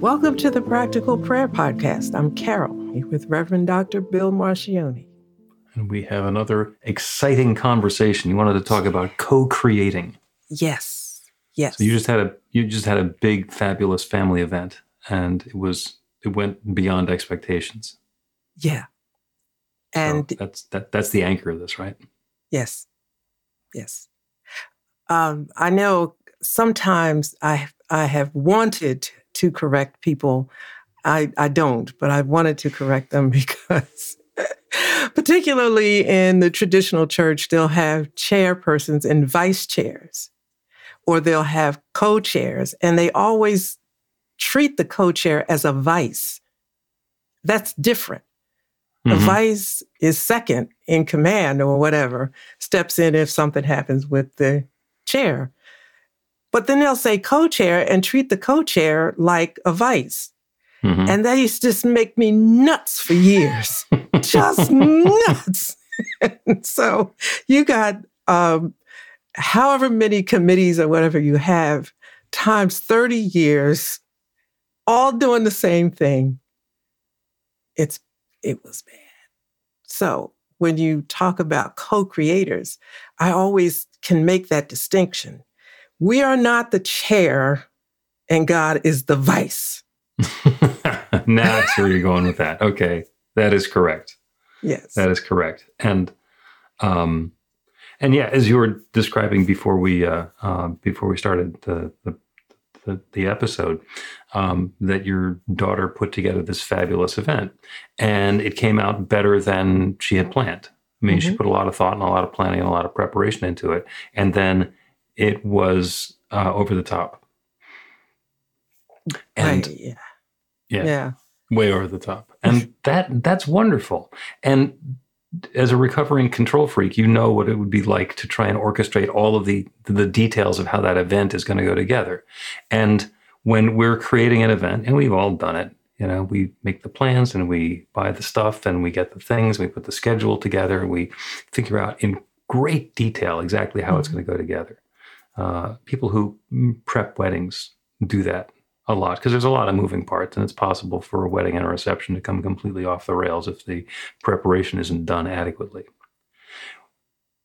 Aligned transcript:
Welcome 0.00 0.38
to 0.38 0.50
the 0.50 0.62
Practical 0.62 1.18
Prayer 1.18 1.46
Podcast. 1.46 2.14
I'm 2.14 2.34
Carol 2.34 2.74
with 3.10 3.26
Reverend 3.26 3.66
Dr. 3.66 4.00
Bill 4.00 4.32
Marcioni. 4.32 5.06
And 5.74 5.90
we 5.90 6.04
have 6.04 6.24
another 6.24 6.74
exciting 6.84 7.54
conversation. 7.54 8.30
You 8.30 8.36
wanted 8.38 8.54
to 8.54 8.62
talk 8.62 8.86
about 8.86 9.18
co-creating. 9.18 10.16
Yes. 10.48 11.20
Yes. 11.54 11.76
So 11.76 11.84
you 11.84 11.90
just 11.90 12.06
had 12.06 12.18
a 12.18 12.34
you 12.50 12.66
just 12.66 12.86
had 12.86 12.96
a 12.96 13.04
big 13.04 13.52
fabulous 13.52 14.02
family 14.02 14.40
event 14.40 14.80
and 15.10 15.46
it 15.46 15.54
was 15.54 15.98
it 16.24 16.34
went 16.34 16.74
beyond 16.74 17.10
expectations. 17.10 17.98
yeah. 18.56 18.86
And 19.92 20.30
so 20.30 20.36
that's 20.38 20.62
that 20.62 20.92
that's 20.92 21.10
the 21.10 21.22
anchor 21.22 21.50
of 21.50 21.60
this, 21.60 21.78
right? 21.78 21.96
yes. 22.50 22.86
Yes. 23.74 24.08
Um, 25.10 25.48
I 25.56 25.68
know 25.68 26.14
sometimes 26.40 27.34
I 27.42 27.68
I 27.90 28.06
have 28.06 28.34
wanted 28.34 29.10
to 29.40 29.50
correct 29.50 30.00
people. 30.02 30.50
I 31.04 31.32
I 31.36 31.48
don't, 31.48 31.96
but 31.98 32.10
I 32.10 32.22
wanted 32.22 32.58
to 32.58 32.70
correct 32.70 33.10
them 33.10 33.30
because 33.38 34.16
particularly 35.14 36.06
in 36.06 36.40
the 36.40 36.50
traditional 36.50 37.06
church, 37.06 37.48
they'll 37.48 37.68
have 37.68 38.14
chairpersons 38.14 39.04
and 39.08 39.26
vice 39.28 39.66
chairs, 39.66 40.30
or 41.06 41.20
they'll 41.20 41.42
have 41.42 41.80
co 41.94 42.20
chairs, 42.20 42.74
and 42.82 42.98
they 42.98 43.10
always 43.12 43.78
treat 44.38 44.76
the 44.76 44.84
co 44.84 45.12
chair 45.12 45.50
as 45.50 45.64
a 45.64 45.72
vice. 45.72 46.40
That's 47.44 47.72
different. 47.74 48.22
The 49.06 49.14
Mhm. 49.16 49.24
vice 49.24 49.82
is 50.00 50.18
second 50.18 50.68
in 50.86 51.06
command 51.06 51.62
or 51.62 51.78
whatever, 51.78 52.32
steps 52.58 52.98
in 52.98 53.14
if 53.14 53.30
something 53.30 53.64
happens 53.64 54.06
with 54.06 54.36
the 54.36 54.64
chair. 55.06 55.50
But 56.52 56.66
then 56.66 56.80
they'll 56.80 56.96
say 56.96 57.18
co 57.18 57.48
chair 57.48 57.90
and 57.90 58.02
treat 58.02 58.28
the 58.28 58.36
co 58.36 58.62
chair 58.62 59.14
like 59.16 59.58
a 59.64 59.72
vice. 59.72 60.32
Mhm. 60.82 61.08
And 61.08 61.24
that 61.24 61.34
used 61.34 61.60
to 61.62 61.68
just 61.68 61.84
make 61.84 62.16
me 62.16 62.32
nuts 62.32 63.00
for 63.00 63.14
years. 63.14 63.84
just 64.20 64.70
nuts. 64.70 65.76
So 66.62 67.14
you 67.46 67.62
got 67.64 67.96
um, 68.26 68.72
however 69.34 69.90
many 69.90 70.22
committees 70.22 70.80
or 70.80 70.88
whatever 70.88 71.18
you 71.18 71.36
have 71.36 71.92
times 72.32 72.80
30 72.80 73.16
years, 73.16 74.00
all 74.86 75.12
doing 75.12 75.44
the 75.44 75.50
same 75.50 75.90
thing. 75.90 76.38
It's 77.76 78.00
it 78.42 78.64
was 78.64 78.82
bad. 78.82 78.94
So 79.84 80.32
when 80.58 80.78
you 80.78 81.02
talk 81.02 81.38
about 81.38 81.76
co-creators, 81.76 82.78
I 83.18 83.30
always 83.30 83.86
can 84.02 84.24
make 84.24 84.48
that 84.48 84.68
distinction. 84.68 85.42
We 86.00 86.22
are 86.22 86.36
not 86.36 86.70
the 86.70 86.80
chair 86.80 87.66
and 88.28 88.46
God 88.48 88.80
is 88.84 89.04
the 89.04 89.16
vice. 89.16 89.82
now 91.26 91.56
I 91.58 91.64
see 91.74 91.82
where 91.82 91.90
you're 91.90 92.02
going 92.02 92.26
with 92.26 92.36
that. 92.38 92.60
Okay. 92.60 93.04
That 93.36 93.52
is 93.52 93.66
correct. 93.66 94.16
Yes. 94.62 94.94
That 94.94 95.10
is 95.10 95.20
correct. 95.20 95.66
And 95.78 96.12
um 96.80 97.32
and 98.00 98.14
yeah, 98.14 98.28
as 98.32 98.48
you 98.48 98.56
were 98.56 98.82
describing 98.92 99.44
before 99.44 99.78
we 99.78 100.06
uh, 100.06 100.26
uh 100.42 100.68
before 100.68 101.08
we 101.08 101.16
started 101.18 101.60
the 101.62 101.92
the 102.04 102.16
the, 102.86 102.98
the 103.12 103.26
episode, 103.26 103.78
um, 104.32 104.72
that 104.80 105.04
your 105.04 105.38
daughter 105.54 105.86
put 105.86 106.12
together 106.12 106.42
this 106.42 106.62
fabulous 106.62 107.18
event, 107.18 107.52
and 107.98 108.40
it 108.40 108.56
came 108.56 108.78
out 108.78 109.06
better 109.06 109.38
than 109.38 109.98
she 110.00 110.16
had 110.16 110.30
planned. 110.32 110.70
I 111.02 111.06
mean, 111.06 111.20
she 111.20 111.28
Mhm. 111.32 111.36
put 111.36 111.44
a 111.44 111.50
lot 111.50 111.68
of 111.68 111.76
thought 111.76 111.92
and 111.92 112.02
a 112.02 112.06
lot 112.06 112.24
of 112.24 112.32
planning 112.32 112.60
and 112.60 112.66
a 112.68 112.72
lot 112.72 112.86
of 112.86 112.94
preparation 112.94 113.46
into 113.46 113.72
it, 113.72 113.84
and 114.14 114.32
then 114.32 114.72
it 115.20 115.44
was 115.44 116.14
uh, 116.32 116.52
over 116.54 116.74
the 116.74 116.82
top. 116.82 117.24
And 119.36 119.66
Right, 119.66 119.76
yeah. 119.80 119.94
yeah, 120.68 120.84
Yeah. 120.84 121.12
way 121.50 121.72
over 121.72 121.86
the 121.86 121.98
top 121.98 122.32
and 122.42 122.72
that 122.84 123.22
that's 123.24 123.46
wonderful 123.46 124.12
and 124.42 124.72
as 125.54 125.70
a 125.72 125.76
recovering 125.76 126.28
control 126.30 126.66
freak 126.66 126.96
you 126.96 127.06
know 127.06 127.32
what 127.32 127.48
it 127.48 127.56
would 127.56 127.70
be 127.70 127.82
like 127.82 128.14
to 128.16 128.26
try 128.28 128.46
and 128.48 128.58
orchestrate 128.58 129.12
all 129.14 129.34
of 129.36 129.44
the 129.46 129.66
the 129.84 130.06
details 130.06 130.58
of 130.60 130.66
how 130.68 130.80
that 130.80 130.96
event 130.96 131.34
is 131.34 131.44
going 131.44 131.58
to 131.58 131.64
go 131.64 131.74
together 131.74 132.24
and 132.70 133.10
when 133.44 133.74
we're 133.76 133.96
creating 133.96 134.42
an 134.42 134.50
event 134.50 134.86
and 134.86 134.94
we've 134.96 135.12
all 135.12 135.32
done 135.36 135.56
it 135.56 135.70
you 135.98 136.06
know 136.06 136.22
we 136.24 136.52
make 136.62 136.82
the 136.82 136.88
plans 136.88 137.34
and 137.34 137.48
we 137.48 137.86
buy 137.94 138.12
the 138.12 138.22
stuff 138.22 138.66
and 138.66 138.82
we 138.82 138.90
get 138.90 139.12
the 139.14 139.20
things 139.20 139.58
we 139.58 139.66
put 139.68 139.84
the 139.84 139.92
schedule 139.92 140.36
together 140.36 140.80
and 140.80 140.90
we 140.90 141.10
figure 141.52 141.78
out 141.78 142.00
in 142.02 142.20
great 142.48 142.94
detail 142.94 143.40
exactly 143.40 143.82
how 143.82 143.96
it's 143.98 144.08
Mhm. 144.08 144.12
going 144.12 144.24
to 144.24 144.30
go 144.32 144.36
together 144.36 144.78
uh, 145.36 145.74
people 145.84 146.08
who 146.08 146.38
prep 146.84 147.18
weddings 147.18 147.70
do 148.06 148.22
that 148.22 148.50
a 148.88 148.94
lot 148.94 149.18
because 149.18 149.32
there's 149.32 149.44
a 149.44 149.50
lot 149.50 149.68
of 149.68 149.74
moving 149.74 150.04
parts 150.04 150.36
and 150.36 150.44
it's 150.44 150.52
possible 150.52 151.00
for 151.00 151.24
a 151.24 151.28
wedding 151.28 151.56
and 151.56 151.64
a 151.64 151.68
reception 151.68 152.14
to 152.14 152.20
come 152.20 152.42
completely 152.42 152.84
off 152.84 153.06
the 153.06 153.14
rails 153.14 153.46
if 153.46 153.64
the 153.64 153.86
preparation 154.22 154.78
isn't 154.78 155.04
done 155.04 155.26
adequately. 155.26 155.84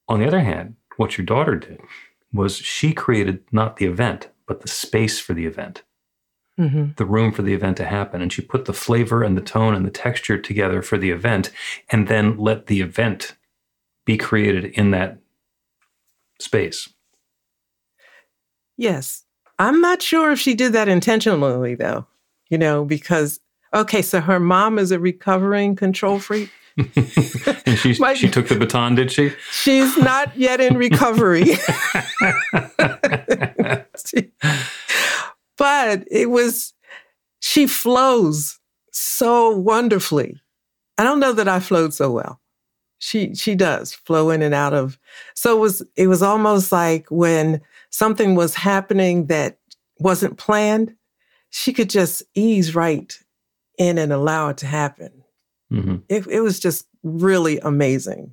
On 0.08 0.20
the 0.20 0.28
other 0.28 0.42
hand, 0.42 0.76
what 0.98 1.18
your 1.18 1.26
daughter 1.26 1.56
did 1.56 1.80
was 2.34 2.58
she 2.58 2.94
created 2.94 3.44
not 3.52 3.78
the 3.78 3.86
event, 3.86 4.30
but 4.48 4.62
the 4.62 4.68
space 4.68 5.20
for 5.20 5.34
the 5.34 5.46
event, 5.46 5.84
hmm 6.58 6.88
the 6.98 7.06
room 7.06 7.32
for 7.32 7.42
the 7.42 7.54
event 7.54 7.78
to 7.78 7.86
happen. 7.86 8.22
And 8.22 8.32
she 8.32 8.42
put 8.42 8.66
the 8.66 8.74
flavor 8.74 9.24
and 9.24 9.38
the 9.38 9.42
tone 9.42 9.76
and 9.76 9.86
the 9.86 9.92
texture 9.92 10.38
together 10.38 10.82
for 10.82 10.98
the 10.98 11.12
event 11.12 11.52
and 11.90 12.08
then 12.08 12.38
let 12.38 12.68
the 12.68 12.82
event 12.82 13.36
be 14.06 14.18
created 14.18 14.66
in 14.66 14.92
that 14.92 15.20
space. 16.40 16.90
Yes. 18.78 19.24
I'm 19.60 19.80
not 19.82 20.02
sure 20.02 20.32
if 20.32 20.40
she 20.40 20.54
did 20.54 20.74
that 20.74 20.88
intentionally, 20.90 21.76
though, 21.76 22.06
you 22.50 22.58
know, 22.58 22.84
because, 22.84 23.40
okay, 23.74 24.02
so 24.02 24.20
her 24.20 24.40
mom 24.40 24.78
is 24.78 24.92
a 24.92 25.00
recovering 25.00 25.76
control 25.76 26.20
freak. 26.20 26.50
and 26.78 27.78
she, 27.78 27.96
My- 28.00 28.14
she 28.16 28.30
took 28.30 28.50
the 28.50 28.58
baton, 28.60 28.96
did 28.96 29.10
she? 29.12 29.32
She's 29.52 29.98
not 29.98 30.36
yet 30.38 30.60
in 30.60 30.78
recovery. 30.78 31.46
She- 34.06 34.32
but 35.58 36.04
it 36.12 36.30
was, 36.30 36.74
she 37.40 37.66
flows 37.68 38.60
so 38.92 39.56
wonderfully. 39.56 40.42
I 40.98 41.04
don't 41.04 41.20
know 41.20 41.34
that 41.34 41.48
I 41.48 41.60
flowed 41.60 41.94
so 41.94 42.12
well. 42.12 42.42
She 43.00 43.36
she 43.36 43.56
does 43.56 43.94
flow 43.94 44.30
in 44.30 44.42
and 44.42 44.54
out 44.56 44.74
of. 44.74 44.98
So 45.36 45.58
it 45.58 45.60
was 45.60 45.84
it 45.98 46.08
was 46.08 46.22
almost 46.24 46.72
like 46.72 47.06
when 47.10 47.62
something 47.96 48.36
was 48.36 48.56
happening 48.56 49.28
that 49.28 49.58
wasn't 50.00 50.38
planned, 50.38 50.94
she 51.50 51.72
could 51.72 51.90
just 51.90 52.24
ease 52.34 52.76
right 52.76 53.18
in 53.78 53.98
and 53.98 54.12
allow 54.12 54.50
it 54.50 54.58
to 54.58 54.66
happen. 54.66 55.12
hmm 55.70 55.98
It 56.10 56.28
it 56.28 56.42
was 56.42 56.60
just 56.60 56.88
really 57.04 57.60
amazing 57.60 58.32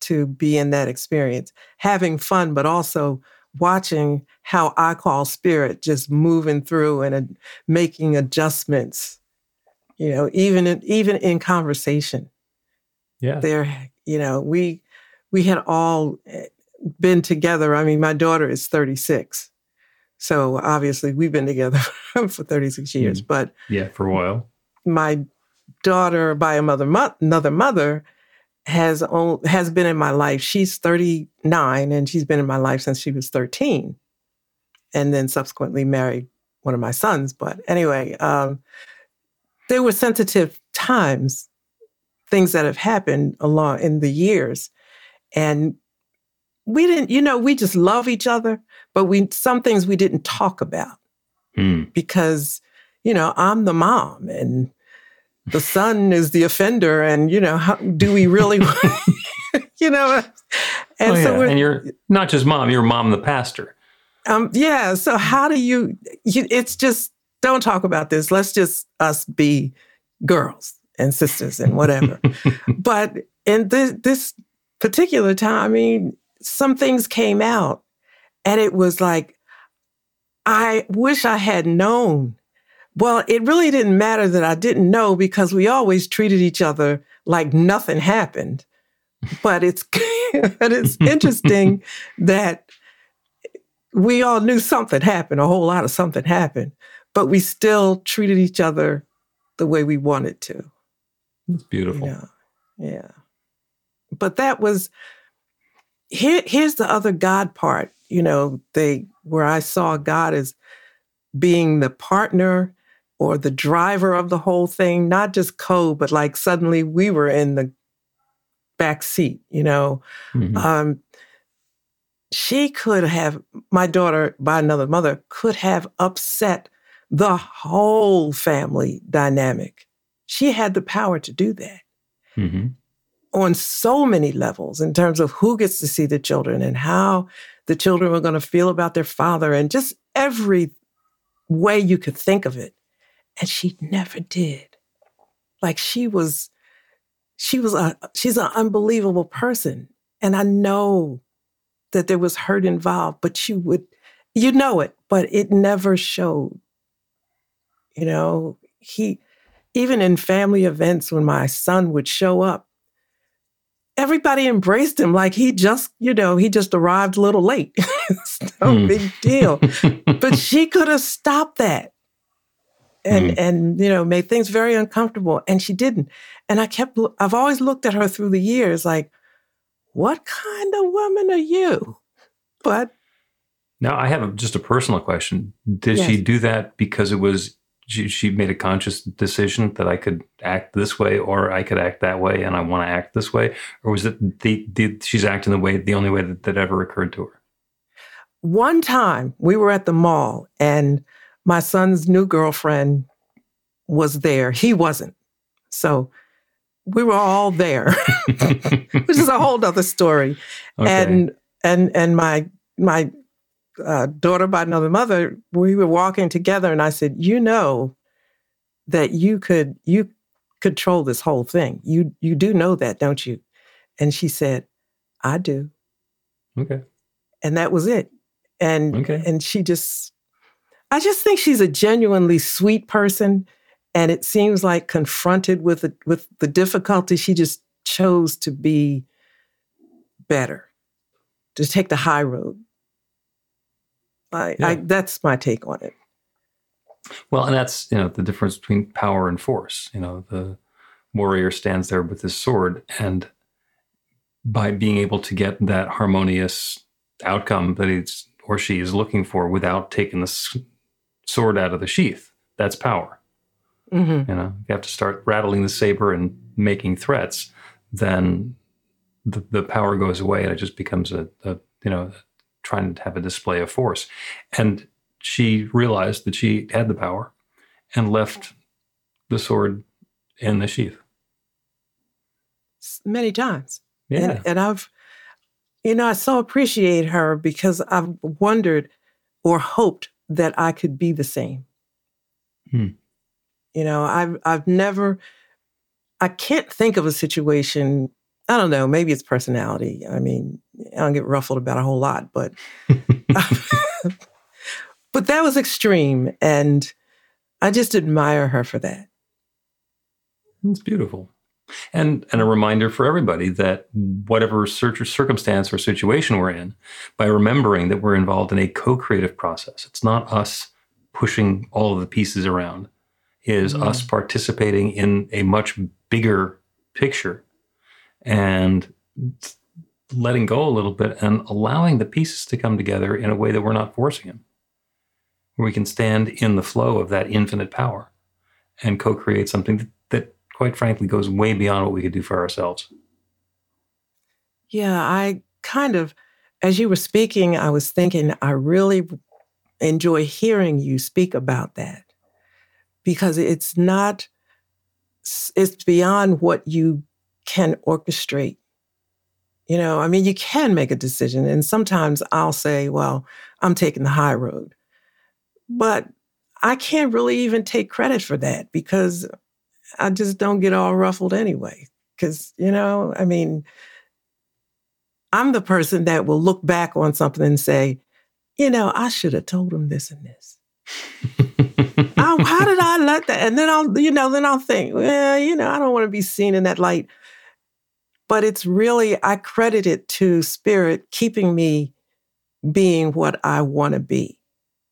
to 0.00 0.26
be 0.26 0.58
in 0.58 0.70
that 0.70 0.88
experience, 0.88 1.52
having 1.78 2.18
fun, 2.18 2.54
but 2.54 2.66
also 2.66 3.20
watching 3.60 4.26
how 4.42 4.74
I 4.76 4.94
call 4.94 5.24
spirit 5.24 5.80
just 5.80 6.10
moving 6.10 6.60
through 6.62 7.02
and 7.02 7.14
uh, 7.14 7.22
making 7.68 8.16
adjustments. 8.16 9.20
You 9.96 10.10
know, 10.10 10.28
even 10.32 10.66
in, 10.66 10.82
even 10.82 11.16
in 11.18 11.38
conversation, 11.38 12.30
Yeah. 13.20 13.38
there. 13.40 13.90
You 14.06 14.18
know, 14.18 14.40
we 14.40 14.82
we 15.30 15.44
had 15.44 15.58
all 15.66 16.18
eh, 16.26 16.46
been 17.00 17.22
together. 17.22 17.74
I 17.74 17.84
mean, 17.84 18.00
my 18.00 18.12
daughter 18.12 18.48
is 18.48 18.66
thirty 18.66 18.96
six, 18.96 19.50
So 20.18 20.58
obviously 20.58 21.12
we've 21.12 21.32
been 21.32 21.46
together 21.46 21.78
for 22.28 22.44
36 22.44 22.94
years, 22.94 23.22
mm. 23.22 23.26
but 23.26 23.54
yeah, 23.68 23.88
for 23.88 24.06
a 24.06 24.12
while. 24.12 24.48
My 24.84 25.24
daughter 25.82 26.34
by 26.34 26.56
a 26.56 26.62
mother, 26.62 26.86
mo- 26.86 27.14
another 27.20 27.50
mother 27.50 28.04
has 28.66 29.02
on, 29.02 29.42
has 29.44 29.70
been 29.70 29.86
in 29.86 29.96
my 29.96 30.10
life. 30.10 30.40
She's 30.40 30.78
39 30.78 31.92
and 31.92 32.08
she's 32.08 32.24
been 32.24 32.40
in 32.40 32.46
my 32.46 32.56
life 32.56 32.80
since 32.80 32.98
she 32.98 33.12
was 33.12 33.30
13 33.30 33.96
and 34.94 35.12
then 35.12 35.28
subsequently 35.28 35.84
married 35.84 36.26
one 36.62 36.74
of 36.74 36.80
my 36.80 36.90
sons. 36.90 37.32
But 37.32 37.60
anyway, 37.68 38.14
um, 38.14 38.60
there 39.68 39.82
were 39.82 39.92
sensitive 39.92 40.60
times, 40.72 41.48
things 42.30 42.52
that 42.52 42.64
have 42.64 42.76
happened 42.76 43.36
along 43.40 43.80
in 43.80 44.00
the 44.00 44.10
years. 44.10 44.70
And 45.34 45.76
we 46.66 46.86
didn't, 46.86 47.10
you 47.10 47.20
know, 47.20 47.38
we 47.38 47.54
just 47.54 47.74
love 47.74 48.08
each 48.08 48.26
other, 48.26 48.60
but 48.94 49.04
we 49.04 49.28
some 49.30 49.62
things 49.62 49.86
we 49.86 49.96
didn't 49.96 50.24
talk 50.24 50.60
about 50.60 50.98
mm. 51.56 51.92
because, 51.92 52.60
you 53.02 53.14
know, 53.14 53.34
I'm 53.36 53.64
the 53.64 53.74
mom 53.74 54.28
and 54.28 54.70
the 55.46 55.60
son 55.60 56.12
is 56.12 56.30
the 56.30 56.42
offender, 56.42 57.02
and 57.02 57.30
you 57.30 57.38
know, 57.38 57.58
how 57.58 57.74
do 57.74 58.12
we 58.14 58.26
really, 58.26 58.58
you 59.80 59.90
know? 59.90 60.22
And 60.98 61.12
oh, 61.12 61.14
yeah. 61.14 61.22
so, 61.22 61.40
and 61.42 61.58
you're 61.58 61.84
not 62.08 62.28
just 62.28 62.46
mom; 62.46 62.70
you're 62.70 62.82
mom, 62.82 63.10
the 63.10 63.18
pastor. 63.18 63.74
Um, 64.26 64.50
yeah. 64.52 64.94
So 64.94 65.18
how 65.18 65.48
do 65.48 65.60
you, 65.60 65.98
you? 66.24 66.46
It's 66.50 66.76
just 66.76 67.12
don't 67.42 67.62
talk 67.62 67.84
about 67.84 68.10
this. 68.10 68.30
Let's 68.30 68.52
just 68.52 68.86
us 69.00 69.26
be 69.26 69.74
girls 70.24 70.74
and 70.98 71.12
sisters 71.12 71.60
and 71.60 71.76
whatever. 71.76 72.20
but 72.78 73.16
in 73.44 73.68
this, 73.68 73.94
this 74.02 74.34
particular 74.78 75.34
time, 75.34 75.64
I 75.64 75.68
mean, 75.68 76.16
some 76.44 76.76
things 76.76 77.06
came 77.06 77.40
out 77.42 77.82
and 78.44 78.60
it 78.60 78.72
was 78.72 79.00
like, 79.00 79.36
I 80.46 80.86
wish 80.88 81.24
I 81.24 81.38
had 81.38 81.66
known. 81.66 82.36
Well, 82.96 83.24
it 83.26 83.42
really 83.42 83.70
didn't 83.70 83.98
matter 83.98 84.28
that 84.28 84.44
I 84.44 84.54
didn't 84.54 84.90
know 84.90 85.16
because 85.16 85.52
we 85.52 85.66
always 85.66 86.06
treated 86.06 86.40
each 86.40 86.62
other 86.62 87.04
like 87.26 87.52
nothing 87.52 87.98
happened. 87.98 88.64
But 89.42 89.64
it's 89.64 89.82
but 90.58 90.72
it's 90.72 90.96
interesting 91.00 91.82
that 92.18 92.70
we 93.94 94.22
all 94.22 94.40
knew 94.40 94.58
something 94.58 95.00
happened, 95.00 95.40
a 95.40 95.46
whole 95.46 95.66
lot 95.66 95.84
of 95.84 95.90
something 95.90 96.24
happened, 96.24 96.72
but 97.14 97.26
we 97.26 97.40
still 97.40 98.00
treated 98.00 98.38
each 98.38 98.60
other 98.60 99.06
the 99.56 99.66
way 99.66 99.84
we 99.84 99.96
wanted 99.96 100.40
to. 100.42 100.64
It's 101.48 101.62
beautiful. 101.64 102.06
You 102.06 102.12
know? 102.14 102.28
Yeah. 102.78 103.10
But 104.12 104.36
that 104.36 104.60
was 104.60 104.90
here, 106.14 106.42
here's 106.46 106.76
the 106.76 106.90
other 106.90 107.12
God 107.12 107.54
part, 107.54 107.92
you 108.08 108.22
know, 108.22 108.60
they 108.74 109.06
where 109.22 109.44
I 109.44 109.58
saw 109.58 109.96
God 109.96 110.34
as 110.34 110.54
being 111.36 111.80
the 111.80 111.90
partner 111.90 112.74
or 113.18 113.36
the 113.36 113.50
driver 113.50 114.14
of 114.14 114.28
the 114.28 114.38
whole 114.38 114.66
thing, 114.66 115.08
not 115.08 115.32
just 115.32 115.58
co, 115.58 115.94
but 115.94 116.12
like 116.12 116.36
suddenly 116.36 116.82
we 116.82 117.10
were 117.10 117.28
in 117.28 117.56
the 117.56 117.72
back 118.78 119.02
seat, 119.02 119.40
you 119.50 119.64
know. 119.64 120.02
Mm-hmm. 120.34 120.56
Um, 120.56 121.00
she 122.32 122.68
could 122.68 123.04
have, 123.04 123.42
my 123.70 123.86
daughter 123.86 124.36
by 124.38 124.58
another 124.58 124.86
mother, 124.86 125.22
could 125.28 125.56
have 125.56 125.86
upset 125.98 126.68
the 127.10 127.36
whole 127.36 128.32
family 128.32 129.00
dynamic. 129.10 129.86
She 130.26 130.52
had 130.52 130.74
the 130.74 130.82
power 130.82 131.18
to 131.18 131.32
do 131.32 131.52
that 131.54 131.80
mm-hmm. 132.36 132.68
On 133.34 133.52
so 133.52 134.06
many 134.06 134.30
levels 134.32 134.80
in 134.80 134.94
terms 134.94 135.18
of 135.18 135.32
who 135.32 135.56
gets 135.56 135.78
to 135.80 135.88
see 135.88 136.06
the 136.06 136.18
children 136.18 136.62
and 136.62 136.76
how 136.76 137.28
the 137.66 137.74
children 137.74 138.12
were 138.12 138.20
going 138.20 138.34
to 138.34 138.40
feel 138.40 138.68
about 138.68 138.94
their 138.94 139.04
father 139.04 139.52
and 139.52 139.70
just 139.70 139.94
every 140.14 140.70
way 141.48 141.78
you 141.78 141.98
could 141.98 142.16
think 142.16 142.46
of 142.46 142.56
it. 142.56 142.74
And 143.40 143.48
she 143.48 143.76
never 143.80 144.20
did. 144.20 144.76
Like 145.60 145.78
she 145.78 146.06
was, 146.06 146.50
she 147.36 147.58
was 147.58 147.74
a, 147.74 147.98
she's 148.14 148.36
an 148.36 148.50
unbelievable 148.54 149.24
person. 149.24 149.88
And 150.22 150.36
I 150.36 150.44
know 150.44 151.20
that 151.92 152.06
there 152.06 152.18
was 152.18 152.36
hurt 152.36 152.64
involved, 152.64 153.18
but 153.20 153.48
you 153.48 153.58
would, 153.58 153.84
you 154.34 154.52
know 154.52 154.80
it, 154.80 154.96
but 155.08 155.28
it 155.32 155.50
never 155.50 155.96
showed. 155.96 156.60
You 157.96 158.06
know, 158.06 158.58
he, 158.78 159.20
even 159.74 160.00
in 160.00 160.16
family 160.16 160.64
events 160.64 161.10
when 161.10 161.24
my 161.24 161.46
son 161.46 161.92
would 161.92 162.06
show 162.06 162.40
up, 162.42 162.68
everybody 163.96 164.46
embraced 164.46 164.98
him 164.98 165.12
like 165.12 165.34
he 165.34 165.52
just, 165.52 165.92
you 165.98 166.14
know, 166.14 166.36
he 166.36 166.48
just 166.48 166.74
arrived 166.74 167.16
a 167.16 167.20
little 167.20 167.42
late. 167.42 167.72
it's 168.10 168.40
no 168.60 168.74
mm. 168.74 168.88
big 168.88 169.12
deal. 169.20 169.60
but 170.20 170.36
she 170.36 170.66
could 170.66 170.88
have 170.88 171.00
stopped 171.00 171.58
that 171.58 171.92
and 173.04 173.32
mm. 173.32 173.34
and 173.36 173.78
you 173.78 173.88
know 173.88 174.04
made 174.04 174.30
things 174.30 174.48
very 174.48 174.74
uncomfortable 174.74 175.42
and 175.46 175.60
she 175.60 175.74
didn't 175.74 176.08
and 176.48 176.58
i 176.58 176.66
kept 176.66 176.98
i've 177.18 177.34
always 177.34 177.60
looked 177.60 177.84
at 177.84 177.92
her 177.92 178.08
through 178.08 178.30
the 178.30 178.40
years 178.40 178.82
like 178.82 179.10
what 179.94 180.24
kind 180.24 180.74
of 180.74 180.92
woman 180.92 181.30
are 181.30 181.36
you? 181.36 181.96
But 182.62 182.90
now 183.80 183.96
I 183.96 184.08
have 184.08 184.22
a, 184.22 184.32
just 184.32 184.54
a 184.54 184.58
personal 184.58 185.00
question. 185.00 185.54
Did 185.78 185.98
yes. 185.98 186.06
she 186.06 186.20
do 186.20 186.38
that 186.40 186.76
because 186.76 187.12
it 187.12 187.20
was 187.20 187.56
she, 187.86 188.08
she, 188.08 188.30
made 188.30 188.50
a 188.50 188.54
conscious 188.54 189.02
decision 189.02 189.72
that 189.74 189.88
I 189.88 189.96
could 189.96 190.22
act 190.42 190.74
this 190.74 190.98
way 190.98 191.18
or 191.18 191.52
I 191.52 191.62
could 191.62 191.78
act 191.78 192.00
that 192.00 192.20
way 192.20 192.42
and 192.42 192.56
I 192.56 192.60
want 192.60 192.86
to 192.86 192.90
act 192.90 193.14
this 193.14 193.32
way? 193.32 193.54
Or 193.82 193.92
was 193.92 194.04
it 194.06 194.40
the, 194.40 194.66
the 194.72 194.98
she's 195.02 195.24
acting 195.24 195.52
the 195.52 195.58
way, 195.58 195.76
the 195.76 195.94
only 195.94 196.10
way 196.10 196.22
that, 196.22 196.42
that 196.44 196.56
ever 196.56 196.82
occurred 196.82 197.12
to 197.14 197.26
her? 197.26 197.40
One 198.40 198.80
time 198.80 199.34
we 199.38 199.56
were 199.56 199.70
at 199.70 199.86
the 199.86 199.92
mall 199.92 200.46
and 200.58 201.04
my 201.44 201.60
son's 201.60 202.08
new 202.08 202.26
girlfriend 202.26 203.04
was 203.86 204.20
there. 204.20 204.50
He 204.50 204.72
wasn't. 204.72 205.14
So 205.70 206.10
we 206.86 207.02
were 207.02 207.14
all 207.14 207.50
there, 207.50 207.94
which 208.26 209.18
is 209.18 209.28
a 209.28 209.38
whole 209.38 209.62
other 209.64 209.82
story. 209.82 210.36
Okay. 210.76 210.90
And 210.90 211.30
and 211.62 211.94
and 211.94 212.16
my 212.16 212.50
my 212.78 213.08
uh, 213.84 214.06
daughter 214.06 214.46
by 214.46 214.62
another 214.62 214.90
mother, 214.90 215.38
we 215.52 215.76
were 215.76 215.86
walking 215.86 216.28
together, 216.28 216.70
and 216.72 216.82
I 216.82 216.90
said, 216.90 217.16
"You 217.18 217.40
know 217.40 217.96
that 218.88 219.12
you 219.12 219.38
could 219.38 219.76
you 219.84 220.10
control 220.60 221.04
this 221.04 221.20
whole 221.20 221.44
thing. 221.44 221.80
You 221.84 222.14
you 222.20 222.34
do 222.34 222.52
know 222.52 222.74
that, 222.76 222.98
don't 222.98 223.24
you?" 223.24 223.40
And 223.98 224.12
she 224.12 224.28
said, 224.28 224.66
"I 225.22 225.38
do." 225.38 225.70
Okay. 226.58 226.82
And 227.42 227.56
that 227.56 227.72
was 227.72 227.86
it. 227.86 228.10
And 228.60 228.96
okay. 228.96 229.22
and 229.26 229.42
she 229.42 229.62
just, 229.62 230.12
I 230.90 231.00
just 231.00 231.22
think 231.22 231.38
she's 231.38 231.60
a 231.60 231.68
genuinely 231.68 232.38
sweet 232.38 232.88
person 232.88 233.46
and 233.94 234.10
it 234.10 234.24
seems 234.24 234.64
like 234.64 234.88
confronted 234.88 235.62
with 235.62 235.82
the, 235.82 235.94
with 236.04 236.26
the 236.40 236.48
difficulty, 236.48 237.16
she 237.16 237.32
just 237.32 237.62
chose 237.84 238.36
to 238.38 238.50
be 238.50 239.04
better, 240.28 240.68
to 241.54 241.64
take 241.64 241.88
the 241.88 241.96
high 241.96 242.22
road. 242.22 242.58
I, 244.34 244.56
yeah. 244.58 244.68
I, 244.68 244.74
that's 244.76 245.22
my 245.22 245.36
take 245.36 245.66
on 245.66 245.78
it. 245.82 245.94
Well, 247.30 247.44
and 247.44 247.54
that's 247.54 247.90
you 247.90 247.98
know 247.98 248.08
the 248.08 248.22
difference 248.22 248.56
between 248.56 248.86
power 248.92 249.28
and 249.28 249.40
force. 249.40 249.90
You 249.92 250.00
know, 250.00 250.24
the 250.30 250.56
warrior 251.12 251.50
stands 251.50 251.88
there 251.88 252.02
with 252.02 252.22
his 252.22 252.34
sword, 252.34 252.82
and 252.98 253.28
by 254.44 254.70
being 254.70 254.98
able 254.98 255.20
to 255.20 255.34
get 255.34 255.64
that 255.64 255.88
harmonious 255.88 256.80
outcome 257.24 257.74
that 257.76 257.88
he's 257.88 258.28
or 258.46 258.58
she 258.58 258.80
is 258.80 258.94
looking 258.94 259.24
for 259.24 259.48
without 259.48 259.90
taking 259.90 260.20
the 260.20 260.58
sword 261.26 261.56
out 261.56 261.72
of 261.72 261.80
the 261.80 261.86
sheath, 261.86 262.32
that's 262.56 262.76
power. 262.76 263.20
Mm-hmm. 263.92 264.30
You 264.30 264.36
know, 264.36 264.52
you 264.68 264.72
have 264.72 264.82
to 264.82 264.88
start 264.88 265.22
rattling 265.24 265.62
the 265.62 265.68
saber 265.68 266.12
and 266.12 266.38
making 266.56 266.96
threats, 266.96 267.52
then 267.92 268.56
the, 269.24 269.44
the 269.50 269.62
power 269.62 269.96
goes 269.96 270.20
away 270.20 270.42
and 270.42 270.52
it 270.52 270.56
just 270.56 270.76
becomes 270.76 271.12
a, 271.12 271.28
a 271.44 271.58
you 271.84 271.90
know 271.90 272.12
trying 272.64 272.94
to 272.94 273.02
have 273.02 273.16
a 273.16 273.20
display 273.20 273.60
of 273.60 273.70
force. 273.70 274.08
And 274.58 274.88
she 275.20 275.68
realized 275.72 276.24
that 276.24 276.34
she 276.34 276.66
had 276.72 276.88
the 276.88 276.94
power 276.94 277.32
and 277.94 278.10
left 278.10 278.54
the 279.30 279.38
sword 279.38 279.84
in 280.38 280.58
the 280.58 280.66
sheath 280.66 280.98
many 283.04 283.32
times. 283.32 283.80
Yeah, 284.08 284.30
and, 284.30 284.40
and 284.46 284.60
I've 284.60 284.90
you 285.82 285.94
know 285.94 286.06
I 286.06 286.12
so 286.12 286.38
appreciate 286.38 287.06
her 287.06 287.36
because 287.36 287.80
I've 287.82 288.14
wondered 288.22 288.90
or 289.42 289.58
hoped 289.58 290.10
that 290.28 290.58
I 290.58 290.72
could 290.72 290.98
be 290.98 291.12
the 291.12 291.24
same. 291.24 291.66
Hmm. 292.70 292.88
You 293.74 293.84
know, 293.84 294.04
I've 294.04 294.38
I've 294.44 294.66
never 294.66 295.18
I 296.20 296.28
can't 296.28 296.70
think 296.72 296.96
of 296.96 297.06
a 297.06 297.12
situation, 297.12 298.10
I 298.48 298.56
don't 298.56 298.70
know, 298.70 298.86
maybe 298.86 299.12
it's 299.12 299.22
personality. 299.22 300.06
I 300.08 300.20
mean, 300.20 300.60
I 300.92 301.00
don't 301.00 301.12
get 301.12 301.26
ruffled 301.26 301.58
about 301.58 301.78
a 301.78 301.82
whole 301.82 301.98
lot, 301.98 302.32
but 302.32 302.52
but 305.12 305.26
that 305.26 305.42
was 305.42 305.56
extreme 305.56 306.32
and 306.40 306.92
I 307.60 307.70
just 307.70 307.94
admire 307.94 308.48
her 308.48 308.62
for 308.62 308.78
that. 308.80 309.08
It's 310.64 310.80
beautiful. 310.80 311.30
And, 311.94 312.26
and 312.30 312.42
a 312.42 312.44
reminder 312.44 312.90
for 312.90 313.06
everybody 313.06 313.48
that 313.48 313.88
whatever 313.92 314.66
circumstance 314.66 315.72
or 315.72 315.78
situation 315.78 316.36
we're 316.36 316.50
in, 316.50 316.74
by 317.16 317.24
remembering 317.24 317.88
that 317.88 318.02
we're 318.02 318.16
involved 318.16 318.52
in 318.52 318.58
a 318.58 318.68
co 318.68 318.96
creative 318.96 319.34
process, 319.36 319.86
it's 319.86 320.04
not 320.04 320.30
us 320.30 320.68
pushing 321.14 321.68
all 321.72 321.94
of 321.94 322.00
the 322.00 322.06
pieces 322.06 322.44
around, 322.44 322.88
is 323.44 323.72
mm-hmm. 323.72 323.82
us 323.82 324.02
participating 324.02 324.90
in 324.90 325.28
a 325.32 325.42
much 325.42 325.78
bigger 326.10 326.60
picture 326.92 327.44
and 328.22 328.92
letting 330.16 330.46
go 330.46 330.66
a 330.66 330.70
little 330.70 330.92
bit 330.92 331.16
and 331.20 331.40
allowing 331.48 331.98
the 331.98 332.04
pieces 332.04 332.46
to 332.46 332.56
come 332.56 332.76
together 332.76 333.14
in 333.14 333.30
a 333.30 333.34
way 333.34 333.50
that 333.50 333.62
we're 333.62 333.72
not 333.72 333.94
forcing 333.94 334.28
them. 334.28 334.44
Where 335.56 335.66
we 335.66 335.72
can 335.72 335.86
stand 335.86 336.28
in 336.28 336.56
the 336.56 336.62
flow 336.62 336.98
of 336.98 337.08
that 337.10 337.30
infinite 337.30 337.70
power 337.70 338.10
and 338.82 338.98
co 338.98 339.14
create 339.14 339.48
something 339.48 339.76
that, 339.78 339.88
that, 340.10 340.36
quite 340.54 340.76
frankly, 340.76 341.06
goes 341.06 341.30
way 341.30 341.52
beyond 341.52 341.84
what 341.84 341.92
we 341.92 342.02
could 342.02 342.12
do 342.12 342.22
for 342.22 342.38
ourselves. 342.38 342.92
Yeah, 344.68 345.00
I 345.00 345.42
kind 345.62 345.94
of, 345.94 346.14
as 346.62 346.78
you 346.78 346.88
were 346.88 346.96
speaking, 346.96 347.56
I 347.56 347.70
was 347.70 347.90
thinking, 347.90 348.34
I 348.42 348.50
really 348.50 349.08
enjoy 349.80 350.24
hearing 350.24 350.80
you 350.80 350.98
speak 350.98 351.34
about 351.34 351.76
that 351.76 352.04
because 353.04 353.38
it's 353.38 353.76
not, 353.76 354.26
it's 355.54 355.84
beyond 355.84 356.40
what 356.40 356.66
you 356.66 357.04
can 357.44 357.76
orchestrate. 357.86 358.56
You 359.66 359.78
know, 359.78 360.00
I 360.00 360.08
mean, 360.08 360.24
you 360.24 360.34
can 360.34 360.74
make 360.74 360.90
a 360.90 360.96
decision. 360.96 361.46
And 361.46 361.64
sometimes 361.64 362.22
I'll 362.32 362.52
say, 362.52 362.88
well, 362.88 363.26
I'm 363.60 363.74
taking 363.74 364.02
the 364.02 364.10
high 364.10 364.34
road. 364.34 364.74
Mm. 365.70 365.78
But 365.78 366.08
I 366.62 366.76
can't 366.76 367.12
really 367.12 367.38
even 367.38 367.64
take 367.64 367.90
credit 367.90 368.22
for 368.22 368.36
that 368.38 368.72
because 368.72 369.28
I 369.98 370.10
just 370.10 370.38
don't 370.38 370.60
get 370.60 370.72
all 370.72 370.96
ruffled 370.96 371.32
anyway. 371.32 371.88
Because, 372.16 372.52
you 372.56 372.70
know, 372.70 373.12
I 373.16 373.24
mean, 373.24 373.64
I'm 375.32 375.52
the 375.52 375.60
person 375.60 376.04
that 376.04 376.26
will 376.26 376.40
look 376.40 376.64
back 376.64 376.96
on 376.96 377.12
something 377.12 377.44
and 377.44 377.58
say, 377.58 377.98
you 378.56 378.70
know, 378.70 378.92
I 378.94 379.08
should 379.08 379.32
have 379.32 379.46
told 379.46 379.72
him 379.72 379.88
this 379.88 380.10
and 380.10 380.24
this. 380.24 380.58
oh, 382.18 382.44
how 382.44 382.64
did 382.64 382.78
I 382.78 382.98
let 382.98 383.26
that? 383.26 383.40
And 383.40 383.58
then 383.58 383.68
I'll, 383.68 383.98
you 383.98 384.12
know, 384.12 384.30
then 384.30 384.44
I'll 384.44 384.60
think, 384.60 384.94
well, 384.94 385.38
you 385.38 385.56
know, 385.56 385.68
I 385.68 385.78
don't 385.78 385.92
want 385.92 386.04
to 386.04 386.08
be 386.08 386.22
seen 386.22 386.54
in 386.54 386.62
that 386.64 386.78
light. 386.78 387.08
But 388.28 388.44
it's 388.44 388.64
really, 388.64 389.16
I 389.22 389.36
credit 389.36 389.86
it 389.86 390.08
to 390.08 390.42
spirit 390.42 391.10
keeping 391.10 391.54
me 391.54 391.92
being 392.72 393.12
what 393.12 393.38
I 393.44 393.60
want 393.62 393.94
to 393.94 394.00
be. 394.00 394.38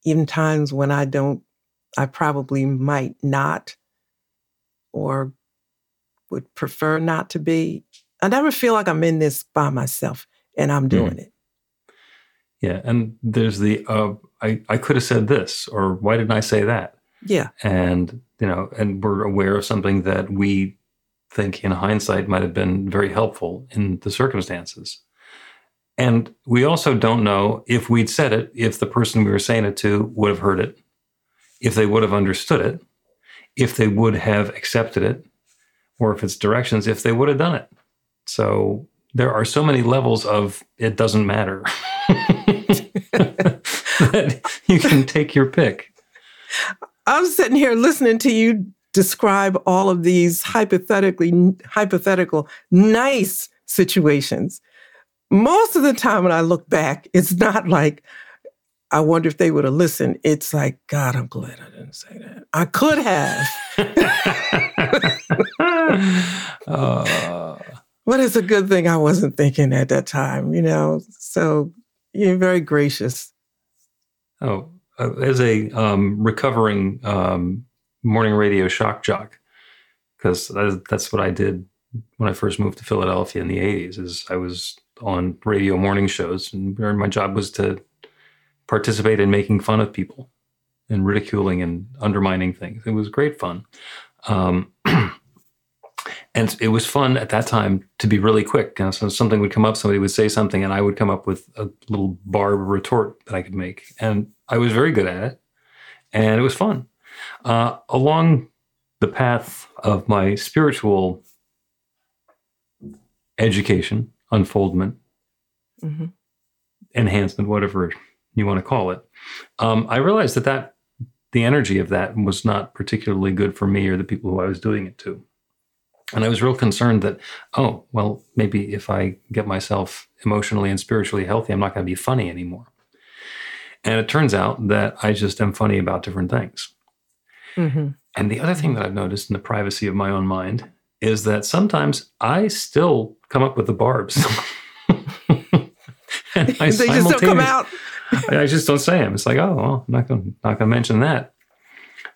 Even 0.04 0.26
times 0.26 0.72
when 0.72 0.90
I 0.90 1.04
don't, 1.04 1.42
I 1.96 2.06
probably 2.06 2.66
might 2.66 3.16
not 3.22 3.76
or 4.92 5.32
would 6.30 6.54
prefer 6.54 6.98
not 6.98 7.30
to 7.30 7.38
be. 7.38 7.84
I 8.20 8.28
never 8.28 8.50
feel 8.50 8.74
like 8.74 8.88
I'm 8.88 9.04
in 9.04 9.18
this 9.18 9.44
by 9.54 9.70
myself 9.70 10.26
and 10.56 10.70
I'm 10.70 10.88
doing 10.88 11.14
mm. 11.14 11.18
it. 11.20 11.32
Yeah. 12.60 12.80
And 12.84 13.16
there's 13.22 13.58
the, 13.58 13.84
uh, 13.88 14.14
I, 14.40 14.60
I 14.68 14.76
could 14.76 14.96
have 14.96 15.04
said 15.04 15.26
this, 15.26 15.68
or 15.68 15.94
why 15.94 16.16
didn't 16.16 16.32
I 16.32 16.40
say 16.40 16.62
that? 16.64 16.96
Yeah. 17.26 17.48
And, 17.62 18.20
you 18.38 18.46
know, 18.46 18.68
and 18.76 19.02
we're 19.02 19.24
aware 19.24 19.56
of 19.56 19.64
something 19.64 20.02
that 20.02 20.30
we 20.30 20.76
think 21.32 21.64
in 21.64 21.72
hindsight 21.72 22.28
might 22.28 22.42
have 22.42 22.54
been 22.54 22.88
very 22.88 23.12
helpful 23.12 23.66
in 23.70 23.98
the 24.00 24.10
circumstances. 24.10 25.00
And 25.98 26.34
we 26.46 26.64
also 26.64 26.94
don't 26.94 27.24
know 27.24 27.64
if 27.66 27.88
we'd 27.88 28.10
said 28.10 28.32
it, 28.32 28.50
if 28.54 28.78
the 28.78 28.86
person 28.86 29.24
we 29.24 29.30
were 29.30 29.38
saying 29.38 29.64
it 29.64 29.76
to 29.78 30.10
would 30.14 30.30
have 30.30 30.40
heard 30.40 30.60
it, 30.60 30.78
if 31.60 31.74
they 31.74 31.86
would 31.86 32.02
have 32.02 32.12
understood 32.14 32.60
it, 32.60 32.82
if 33.56 33.76
they 33.76 33.88
would 33.88 34.14
have 34.14 34.48
accepted 34.50 35.02
it, 35.02 35.24
or 35.98 36.14
if 36.14 36.24
it's 36.24 36.36
directions, 36.36 36.86
if 36.86 37.02
they 37.02 37.12
would 37.12 37.28
have 37.28 37.38
done 37.38 37.54
it. 37.54 37.70
So 38.26 38.86
there 39.14 39.32
are 39.32 39.44
so 39.44 39.62
many 39.62 39.82
levels 39.82 40.24
of 40.24 40.62
it 40.78 40.96
doesn't 40.96 41.26
matter 41.26 41.62
that 43.12 44.42
you 44.66 44.78
can 44.78 45.04
take 45.04 45.34
your 45.34 45.46
pick. 45.46 45.92
I'm 47.06 47.26
sitting 47.26 47.56
here 47.56 47.74
listening 47.74 48.18
to 48.20 48.32
you 48.32 48.72
describe 48.92 49.60
all 49.66 49.90
of 49.90 50.02
these 50.02 50.42
hypothetically 50.42 51.32
hypothetical 51.64 52.48
nice 52.70 53.48
situations. 53.66 54.60
Most 55.30 55.76
of 55.76 55.82
the 55.82 55.94
time 55.94 56.24
when 56.24 56.32
I 56.32 56.42
look 56.42 56.68
back, 56.68 57.08
it's 57.14 57.32
not 57.32 57.68
like 57.68 58.02
I 58.90 59.00
wonder 59.00 59.28
if 59.28 59.38
they 59.38 59.50
would 59.50 59.64
have 59.64 59.72
listened. 59.72 60.18
It's 60.22 60.52
like, 60.52 60.78
God, 60.86 61.16
I'm 61.16 61.26
glad 61.26 61.58
I 61.60 61.70
didn't 61.70 61.94
say 61.94 62.18
that. 62.18 62.44
I 62.52 62.66
could 62.66 62.98
have. 62.98 63.48
uh, 66.66 67.58
but 68.04 68.20
it's 68.20 68.36
a 68.36 68.42
good 68.42 68.68
thing 68.68 68.86
I 68.86 68.98
wasn't 68.98 69.38
thinking 69.38 69.72
at 69.72 69.88
that 69.88 70.06
time, 70.06 70.52
you 70.52 70.60
know. 70.60 71.00
So 71.18 71.72
you're 72.12 72.36
very 72.36 72.60
gracious. 72.60 73.32
Oh, 74.42 74.68
uh, 74.98 75.14
as 75.14 75.40
a 75.40 75.70
um, 75.70 76.22
recovering 76.22 77.00
um, 77.02 77.64
morning 78.02 78.34
radio 78.34 78.68
shock 78.68 79.02
jock 79.02 79.38
because 80.16 80.48
that's 80.88 81.12
what 81.12 81.22
I 81.22 81.30
did 81.30 81.66
when 82.16 82.28
I 82.28 82.32
first 82.32 82.58
moved 82.58 82.78
to 82.78 82.84
Philadelphia 82.84 83.42
in 83.42 83.48
the 83.48 83.58
80s 83.58 83.98
is 83.98 84.24
I 84.30 84.36
was 84.36 84.78
on 85.00 85.38
radio 85.44 85.76
morning 85.76 86.06
shows 86.06 86.52
and 86.52 86.78
my 86.78 87.08
job 87.08 87.34
was 87.34 87.50
to 87.52 87.82
participate 88.66 89.20
in 89.20 89.30
making 89.30 89.60
fun 89.60 89.80
of 89.80 89.92
people 89.92 90.30
and 90.88 91.04
ridiculing 91.04 91.62
and 91.62 91.86
undermining 92.00 92.52
things. 92.54 92.82
It 92.86 92.92
was 92.92 93.08
great 93.08 93.38
fun. 93.38 93.64
Um, 94.28 94.72
and 96.34 96.56
it 96.60 96.68
was 96.68 96.86
fun 96.86 97.16
at 97.16 97.30
that 97.30 97.46
time 97.46 97.88
to 97.98 98.06
be 98.06 98.18
really 98.18 98.44
quick. 98.44 98.78
You 98.78 98.86
know, 98.86 98.90
so 98.90 99.08
something 99.08 99.40
would 99.40 99.52
come 99.52 99.64
up, 99.64 99.76
somebody 99.76 99.98
would 99.98 100.10
say 100.10 100.28
something, 100.28 100.62
and 100.62 100.72
I 100.72 100.80
would 100.80 100.96
come 100.96 101.10
up 101.10 101.26
with 101.26 101.48
a 101.56 101.68
little 101.88 102.18
barb 102.24 102.60
retort 102.60 103.24
that 103.26 103.34
I 103.34 103.42
could 103.42 103.54
make. 103.54 103.84
And 103.98 104.32
I 104.48 104.58
was 104.58 104.72
very 104.72 104.92
good 104.92 105.06
at 105.06 105.22
it. 105.24 105.40
And 106.12 106.38
it 106.38 106.42
was 106.42 106.54
fun. 106.54 106.86
Uh, 107.44 107.78
along 107.88 108.48
the 109.00 109.08
path 109.08 109.68
of 109.78 110.08
my 110.08 110.34
spiritual 110.34 111.22
education, 113.38 114.12
unfoldment, 114.30 114.96
mm-hmm. 115.82 116.06
enhancement, 116.94 117.48
whatever 117.48 117.92
you 118.34 118.46
want 118.46 118.58
to 118.58 118.62
call 118.62 118.90
it, 118.90 119.04
um, 119.58 119.86
I 119.88 119.96
realized 119.96 120.36
that 120.36 120.44
that 120.44 120.74
the 121.32 121.44
energy 121.44 121.78
of 121.78 121.88
that 121.88 122.14
was 122.16 122.44
not 122.44 122.74
particularly 122.74 123.32
good 123.32 123.56
for 123.56 123.66
me 123.66 123.88
or 123.88 123.96
the 123.96 124.04
people 124.04 124.30
who 124.30 124.40
I 124.40 124.46
was 124.46 124.60
doing 124.60 124.86
it 124.86 124.98
to. 124.98 125.24
And 126.14 126.24
I 126.24 126.28
was 126.28 126.42
real 126.42 126.54
concerned 126.54 127.02
that, 127.02 127.18
oh, 127.56 127.84
well, 127.92 128.22
maybe 128.36 128.74
if 128.74 128.90
I 128.90 129.16
get 129.32 129.46
myself 129.46 130.08
emotionally 130.24 130.68
and 130.68 130.78
spiritually 130.78 131.24
healthy, 131.24 131.52
I'm 131.52 131.60
not 131.60 131.74
going 131.74 131.86
to 131.86 131.90
be 131.90 131.94
funny 131.94 132.28
anymore. 132.28 132.66
And 133.82 133.98
it 133.98 134.08
turns 134.08 134.34
out 134.34 134.68
that 134.68 134.96
I 135.02 135.12
just 135.12 135.40
am 135.40 135.52
funny 135.52 135.78
about 135.78 136.02
different 136.02 136.30
things. 136.30 136.74
Mm-hmm. 137.56 137.88
And 138.16 138.30
the 138.30 138.40
other 138.40 138.54
thing 138.54 138.74
that 138.74 138.84
I've 138.84 138.94
noticed 138.94 139.30
in 139.30 139.34
the 139.34 139.40
privacy 139.40 139.86
of 139.86 139.94
my 139.94 140.10
own 140.10 140.26
mind 140.26 140.70
is 141.00 141.24
that 141.24 141.44
sometimes 141.44 142.10
I 142.20 142.48
still 142.48 143.16
come 143.28 143.42
up 143.42 143.56
with 143.56 143.66
the 143.66 143.72
barbs. 143.72 144.16
and 146.34 146.56
I 146.60 146.70
they 146.70 146.86
just 146.86 147.08
don't 147.08 147.20
come 147.20 147.40
out. 147.40 147.66
I 148.28 148.46
just 148.46 148.66
don't 148.66 148.78
say 148.78 148.98
them. 148.98 149.14
It's 149.14 149.26
like, 149.26 149.38
oh, 149.38 149.54
well, 149.54 149.84
I'm 149.86 149.92
not 149.92 150.08
going 150.08 150.36
not 150.44 150.58
to 150.58 150.66
mention 150.66 151.00
that. 151.00 151.34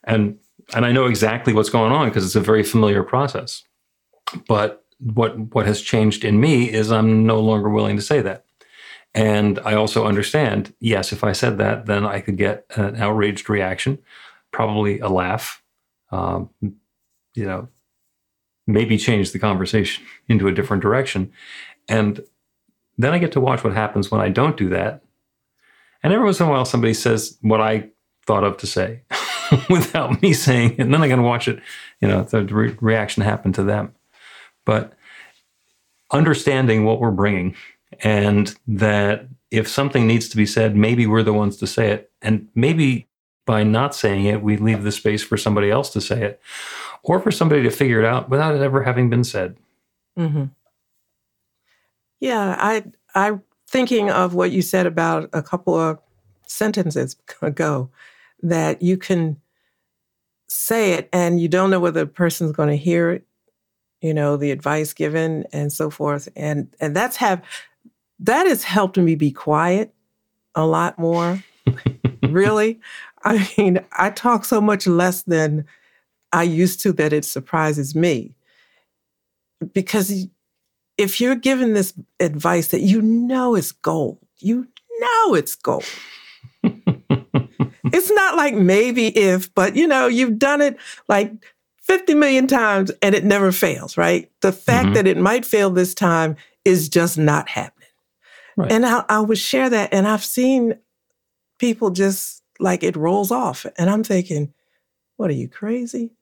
And 0.05 0.39
and 0.75 0.85
I 0.85 0.93
know 0.93 1.07
exactly 1.07 1.53
what's 1.53 1.71
going 1.71 1.93
on 1.93 2.09
because 2.09 2.25
it's 2.25 2.35
a 2.35 2.41
very 2.41 2.63
familiar 2.63 3.03
process. 3.03 3.63
But 4.49 4.85
what 4.99 5.39
what 5.55 5.67
has 5.67 5.81
changed 5.81 6.25
in 6.25 6.41
me 6.41 6.71
is 6.71 6.91
I'm 6.91 7.27
no 7.27 7.41
longer 7.41 7.69
willing 7.69 7.97
to 7.97 8.03
say 8.03 8.21
that. 8.23 8.45
And 9.15 9.59
I 9.61 9.75
also 9.75 10.07
understand, 10.07 10.75
yes, 10.79 11.13
if 11.13 11.25
I 11.25 11.33
said 11.33 11.57
that, 11.59 11.87
then 11.87 12.05
I 12.05 12.21
could 12.21 12.37
get 12.37 12.67
an 12.77 12.97
outraged 12.97 13.49
reaction 13.49 13.99
probably 14.53 15.01
a 15.01 15.09
laugh, 15.09 15.63
um, 16.11 16.51
you 16.61 17.45
know, 17.45 17.69
maybe 18.67 18.99
change 18.99 19.33
the 19.33 19.39
conversation 19.39 20.05
into 20.29 20.49
a 20.49 20.53
different 20.53 20.83
direction. 20.83 21.33
And 21.89 22.21
then 22.99 23.13
I 23.13 23.19
get 23.19 23.33
to 23.33 23.41
watch 23.41 23.63
what 23.63 23.75
happens 23.75 24.11
when 24.11 24.21
I 24.21 24.29
don't 24.29 24.57
do 24.57 24.69
that. 24.71 25.03
And 26.03 26.13
every 26.13 26.25
once 26.25 26.41
in 26.41 26.47
a 26.47 26.51
while, 26.51 26.65
somebody 26.65 26.95
says 26.95 27.39
what 27.43 27.61
I 27.61 27.91
thought 28.27 28.45
of 28.45 28.57
to 28.59 28.67
say 28.67 29.03
without 29.71 30.21
me 30.23 30.33
saying 30.33 30.73
it. 30.73 30.81
And 30.81 30.93
then 30.93 31.03
I 31.03 31.09
can 31.09 31.23
watch 31.23 31.49
it, 31.49 31.61
you 32.01 32.09
know, 32.09 32.23
the 32.23 32.45
re- 32.45 32.77
reaction 32.81 33.23
happen 33.23 33.53
to 33.55 33.63
them. 33.63 33.95
But 34.65 34.95
understanding 36.11 36.85
what 36.85 37.01
we're 37.01 37.11
bringing 37.11 37.55
and 38.01 38.55
that 38.67 39.29
if 39.51 39.69
something 39.69 40.07
needs 40.07 40.29
to 40.29 40.37
be 40.37 40.47
said, 40.47 40.77
maybe 40.77 41.07
we're 41.07 41.23
the 41.23 41.33
ones 41.33 41.57
to 41.59 41.67
say 41.67 41.91
it. 41.91 42.11
And 42.21 42.49
maybe 42.55 43.09
by 43.47 43.63
not 43.63 43.95
saying 43.95 44.27
it, 44.27 44.43
we 44.43 44.57
leave 44.57 44.83
the 44.83 44.93
space 44.93 45.23
for 45.23 45.37
somebody 45.37 45.71
else 45.71 45.91
to 45.91 46.01
say 46.01 46.23
it 46.23 46.41
or 47.03 47.21
for 47.21 47.31
somebody 47.31 47.63
to 47.63 47.71
figure 47.71 48.01
it 48.01 48.05
out 48.05 48.29
without 48.29 48.55
it 48.55 48.61
ever 48.61 48.83
having 48.83 49.09
been 49.09 49.25
said. 49.25 49.57
Mm-hmm. 50.19 50.45
Yeah, 52.21 52.57
I 52.59 52.85
I 53.15 53.39
thinking 53.69 54.11
of 54.11 54.35
what 54.35 54.51
you 54.51 54.63
said 54.63 54.87
about 54.87 55.31
a 55.33 55.43
couple 55.43 55.75
of 55.75 55.99
sentences 56.47 57.17
ago 57.43 57.91
that 58.43 58.83
you 58.83 58.97
can 58.97 59.41
say 60.49 60.93
it 60.93 61.09
and 61.13 61.41
you 61.41 61.49
don't 61.49 61.71
know 61.71 61.81
whether 61.81 62.01
the 62.01 62.11
person's 62.11 62.53
going 62.53 62.69
to 62.69 62.77
hear 62.77 63.11
it, 63.11 63.27
you 64.01 64.15
know, 64.15 64.37
the 64.37 64.51
advice 64.51 64.93
given 64.93 65.45
and 65.53 65.73
so 65.73 65.91
forth. 65.91 66.29
And 66.35 66.75
and 66.81 66.97
that's 66.97 67.17
have 67.17 67.43
that 68.21 68.47
has 68.47 68.65
helped 68.65 68.97
me 68.97 69.15
be 69.15 69.31
quiet 69.31 69.95
a 70.55 70.67
lot 70.67 70.99
more. 70.99 71.43
really. 72.23 72.81
I 73.27 73.51
mean, 73.59 73.81
I 73.93 74.11
talk 74.11 74.45
so 74.45 74.61
much 74.61 74.87
less 74.87 75.23
than 75.23 75.67
I 76.33 76.45
used 76.45 76.81
to 76.83 76.93
that 76.93 77.13
it 77.13 77.25
surprises 77.25 77.95
me. 77.95 78.37
Because 79.73 80.27
if 80.97 81.21
you're 81.21 81.35
given 81.35 81.75
this 81.75 81.93
advice 82.21 82.69
that 82.69 82.83
you 82.83 83.03
know 83.03 83.57
is 83.57 83.73
gold, 83.73 84.19
you 84.39 84.69
know 85.01 85.35
it's 85.35 85.57
gold. 85.57 85.85
it's 86.63 88.11
not 88.13 88.37
like 88.37 88.55
maybe 88.55 89.09
if, 89.09 89.53
but 89.55 89.75
you 89.75 89.89
know, 89.89 90.07
you've 90.07 90.39
done 90.39 90.61
it 90.61 90.77
like 91.09 91.33
50 91.83 92.15
million 92.15 92.47
times 92.47 92.93
and 93.03 93.13
it 93.15 93.25
never 93.25 93.51
fails, 93.51 93.97
right? 93.97 94.31
The 94.41 94.53
fact 94.53 94.87
mm-hmm. 94.87 94.95
that 94.95 95.07
it 95.09 95.17
might 95.17 95.45
fail 95.45 95.71
this 95.71 95.95
time 95.95 96.37
is 96.65 96.89
just 96.89 97.19
not 97.19 97.49
happening. 97.49 97.89
Right. 98.57 98.71
And 98.71 98.87
I, 98.87 99.05
I 99.09 99.21
would 99.21 99.39
share 99.39 99.69
that. 99.69 99.93
And 99.93 100.07
I've 100.07 100.25
seen 100.25 100.79
people 101.59 101.91
just 101.91 102.43
like 102.59 102.83
it 102.83 102.97
rolls 102.97 103.31
off. 103.31 103.67
And 103.77 103.91
I'm 103.91 104.05
thinking, 104.05 104.53
what 105.17 105.31
are 105.31 105.35
you 105.35 105.49
crazy? 105.49 106.13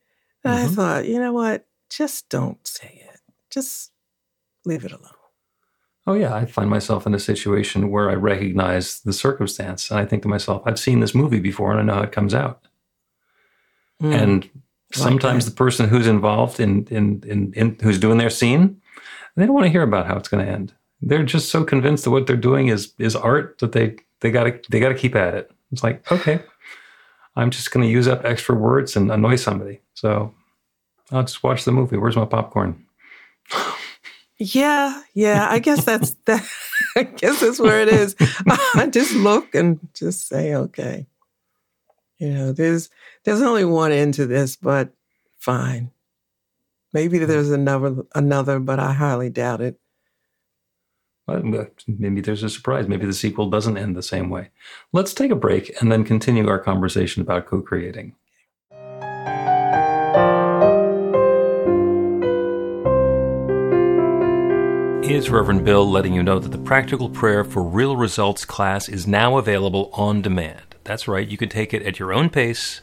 And 0.45 0.55
mm-hmm. 0.55 0.73
I 0.73 0.75
thought, 0.75 1.09
you 1.09 1.19
know 1.19 1.33
what? 1.33 1.67
Just 1.91 2.29
don't 2.29 2.65
say 2.67 3.03
it. 3.11 3.21
Just 3.51 3.93
leave 4.65 4.85
it 4.85 4.93
alone. 4.93 5.11
Oh, 6.07 6.15
yeah. 6.15 6.35
I 6.35 6.45
find 6.45 6.69
myself 6.69 7.07
in 7.07 7.15
a 7.15 7.19
situation 7.19 7.91
where 7.91 8.11
I 8.11 8.15
recognize 8.15 9.01
the 9.01 9.13
circumstance. 9.13 9.91
And 9.91 9.99
I 9.99 10.05
think 10.05 10.23
to 10.23 10.29
myself, 10.29 10.63
I've 10.67 10.79
seen 10.79 11.01
this 11.01 11.15
movie 11.15 11.41
before 11.41 11.71
and 11.71 11.81
I 11.81 11.85
know 11.85 11.95
how 11.95 12.03
it 12.03 12.13
comes 12.13 12.35
out. 12.35 12.67
Mm. 14.03 14.23
And 14.23 14.51
sometimes 14.93 15.45
like 15.45 15.53
the 15.53 15.57
person 15.57 15.89
who's 15.89 16.07
involved 16.07 16.61
in, 16.61 16.87
in, 16.91 17.23
in, 17.27 17.53
in, 17.55 17.79
who's 17.83 17.99
doing 17.99 18.19
their 18.19 18.31
scene, 18.31 18.81
they 19.37 19.47
don't 19.47 19.55
want 19.55 19.65
to 19.65 19.73
hear 19.73 19.83
about 19.83 20.07
how 20.07 20.17
it's 20.17 20.29
going 20.29 20.45
to 20.45 20.53
end. 20.53 20.75
They're 21.01 21.23
just 21.23 21.51
so 21.51 21.65
convinced 21.65 22.05
that 22.05 22.11
what 22.11 22.27
they're 22.27 22.37
doing 22.37 22.69
is 22.69 22.95
is 22.99 23.15
art 23.15 23.59
that 23.59 23.73
they 23.73 23.97
they 24.21 24.31
gotta 24.31 24.59
they 24.71 24.81
gotta 24.81 24.95
keep 24.95 25.15
at 25.15 25.35
it. 25.35 25.51
It's 25.75 25.83
like, 25.83 26.11
okay, 26.11 26.41
I'm 27.37 27.51
just 27.51 27.71
gonna 27.71 27.87
use 27.87 28.09
up 28.09 28.25
extra 28.25 28.55
words 28.55 28.97
and 28.97 29.11
annoy 29.11 29.37
somebody. 29.37 29.81
So 29.95 30.33
I'll 31.11 31.25
just 31.25 31.43
watch 31.43 31.65
the 31.65 31.73
movie. 31.73 31.97
Where's 31.97 32.17
my 32.17 32.25
popcorn? 32.25 32.85
Yeah, 34.39 35.03
yeah. 35.15 35.49
I 35.51 35.59
guess 35.59 35.85
that's 35.85 36.17
that. 36.27 36.45
I 36.97 37.03
guess 37.03 37.41
that's 37.41 37.61
where 37.61 37.81
it 37.81 37.89
is. 37.89 38.15
I 38.75 38.89
just 38.91 39.15
look 39.15 39.55
and 39.55 39.81
just 39.95 40.29
say, 40.29 40.55
okay. 40.55 41.07
You 42.19 42.31
know, 42.31 42.53
there's 42.53 42.89
there's 43.25 43.43
only 43.43 43.65
one 43.65 43.93
end 43.93 44.15
to 44.15 44.27
this, 44.27 44.57
but 44.57 44.91
fine. 45.39 45.91
Maybe 46.93 47.19
hmm. 47.19 47.27
there's 47.27 47.51
another 47.51 48.05
another, 48.15 48.61
but 48.61 48.79
I 48.79 48.93
highly 48.93 49.31
doubt 49.31 49.61
it. 49.61 49.79
Maybe 51.27 52.21
there's 52.21 52.43
a 52.43 52.51
surprise. 52.51 52.87
Maybe 52.87 53.07
the 53.07 53.15
sequel 53.15 53.49
doesn't 53.49 53.79
end 53.79 53.97
the 53.97 54.03
same 54.03 54.29
way. 54.29 54.51
Let's 54.93 55.15
take 55.15 55.31
a 55.31 55.37
break 55.37 55.81
and 55.81 55.91
then 55.91 56.05
continue 56.05 56.49
our 56.49 56.59
conversation 56.59 57.23
about 57.23 57.47
co-creating. 57.47 58.15
It's 65.07 65.29
Reverend 65.29 65.65
Bill 65.65 65.89
letting 65.89 66.13
you 66.13 66.23
know 66.23 66.39
that 66.39 66.51
the 66.51 66.59
Practical 66.59 67.09
Prayer 67.09 67.45
for 67.45 67.63
Real 67.63 67.97
Results 67.97 68.45
class 68.45 68.89
is 68.89 69.07
now 69.07 69.39
available 69.39 69.91
on 69.93 70.21
demand. 70.23 70.75
That's 70.85 71.09
right, 71.09 71.27
you 71.27 71.39
can 71.39 71.49
take 71.49 71.73
it 71.73 71.83
at 71.83 71.99
your 71.99 72.13
own 72.13 72.29
pace 72.29 72.83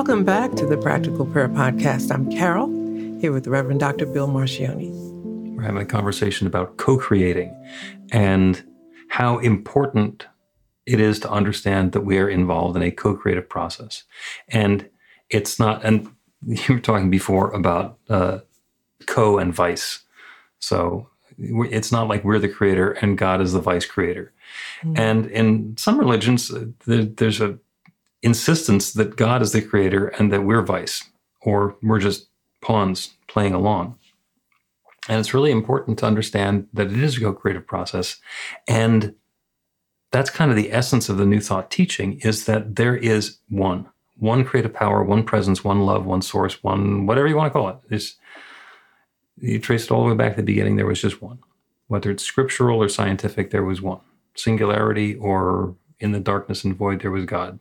Welcome 0.00 0.24
back 0.24 0.54
to 0.54 0.64
the 0.64 0.78
Practical 0.78 1.26
Prayer 1.26 1.50
Podcast. 1.50 2.10
I'm 2.10 2.32
Carol, 2.32 2.68
here 3.20 3.32
with 3.32 3.44
the 3.44 3.50
Reverend 3.50 3.80
Dr. 3.80 4.06
Bill 4.06 4.28
Marcioni. 4.28 4.90
We're 5.54 5.62
having 5.62 5.82
a 5.82 5.84
conversation 5.84 6.46
about 6.46 6.78
co 6.78 6.96
creating 6.96 7.54
and 8.10 8.66
how 9.08 9.36
important 9.40 10.26
it 10.86 11.00
is 11.00 11.20
to 11.20 11.30
understand 11.30 11.92
that 11.92 12.00
we 12.00 12.16
are 12.16 12.30
involved 12.30 12.78
in 12.78 12.82
a 12.82 12.90
co 12.90 13.14
creative 13.14 13.46
process. 13.46 14.04
And 14.48 14.88
it's 15.28 15.58
not, 15.58 15.84
and 15.84 16.08
you 16.46 16.76
were 16.76 16.80
talking 16.80 17.10
before 17.10 17.50
about 17.50 17.98
uh, 18.08 18.38
co 19.04 19.36
and 19.36 19.52
vice. 19.52 20.00
So 20.60 21.10
it's 21.38 21.92
not 21.92 22.08
like 22.08 22.24
we're 22.24 22.38
the 22.38 22.48
creator 22.48 22.92
and 22.92 23.18
God 23.18 23.42
is 23.42 23.52
the 23.52 23.60
vice 23.60 23.84
creator. 23.84 24.32
Mm-hmm. 24.80 24.94
And 24.96 25.26
in 25.26 25.76
some 25.76 25.98
religions, 25.98 26.50
uh, 26.50 26.64
there's 26.86 27.42
a 27.42 27.58
insistence 28.22 28.92
that 28.92 29.16
God 29.16 29.42
is 29.42 29.52
the 29.52 29.62
creator 29.62 30.08
and 30.08 30.32
that 30.32 30.44
we're 30.44 30.62
vice, 30.62 31.04
or 31.40 31.76
we're 31.82 31.98
just 31.98 32.28
pawns 32.60 33.14
playing 33.28 33.54
along. 33.54 33.96
And 35.08 35.18
it's 35.18 35.34
really 35.34 35.50
important 35.50 35.98
to 36.00 36.06
understand 36.06 36.68
that 36.72 36.88
it 36.88 36.98
is 36.98 37.16
a 37.16 37.20
co 37.20 37.32
creative 37.32 37.66
process. 37.66 38.18
And 38.68 39.14
that's 40.12 40.30
kind 40.30 40.50
of 40.50 40.56
the 40.56 40.72
essence 40.72 41.08
of 41.08 41.16
the 41.16 41.26
New 41.26 41.40
Thought 41.40 41.70
teaching 41.70 42.18
is 42.20 42.44
that 42.44 42.76
there 42.76 42.96
is 42.96 43.38
one, 43.48 43.88
one 44.16 44.44
creative 44.44 44.74
power, 44.74 45.02
one 45.02 45.24
presence, 45.24 45.64
one 45.64 45.80
love, 45.80 46.04
one 46.04 46.22
source, 46.22 46.62
one 46.62 47.06
whatever 47.06 47.28
you 47.28 47.36
want 47.36 47.52
to 47.52 47.58
call 47.58 47.68
it. 47.68 47.76
It's, 47.88 48.16
you 49.38 49.58
trace 49.58 49.84
it 49.84 49.90
all 49.90 50.02
the 50.02 50.10
way 50.10 50.16
back 50.16 50.32
to 50.32 50.42
the 50.42 50.42
beginning, 50.42 50.76
there 50.76 50.86
was 50.86 51.00
just 51.00 51.22
one. 51.22 51.38
Whether 51.86 52.10
it's 52.10 52.22
scriptural 52.22 52.82
or 52.82 52.88
scientific, 52.88 53.50
there 53.50 53.64
was 53.64 53.80
one. 53.80 54.00
Singularity 54.36 55.14
or 55.14 55.74
in 55.98 56.12
the 56.12 56.20
darkness 56.20 56.64
and 56.64 56.76
void, 56.76 57.00
there 57.00 57.10
was 57.10 57.24
God. 57.24 57.58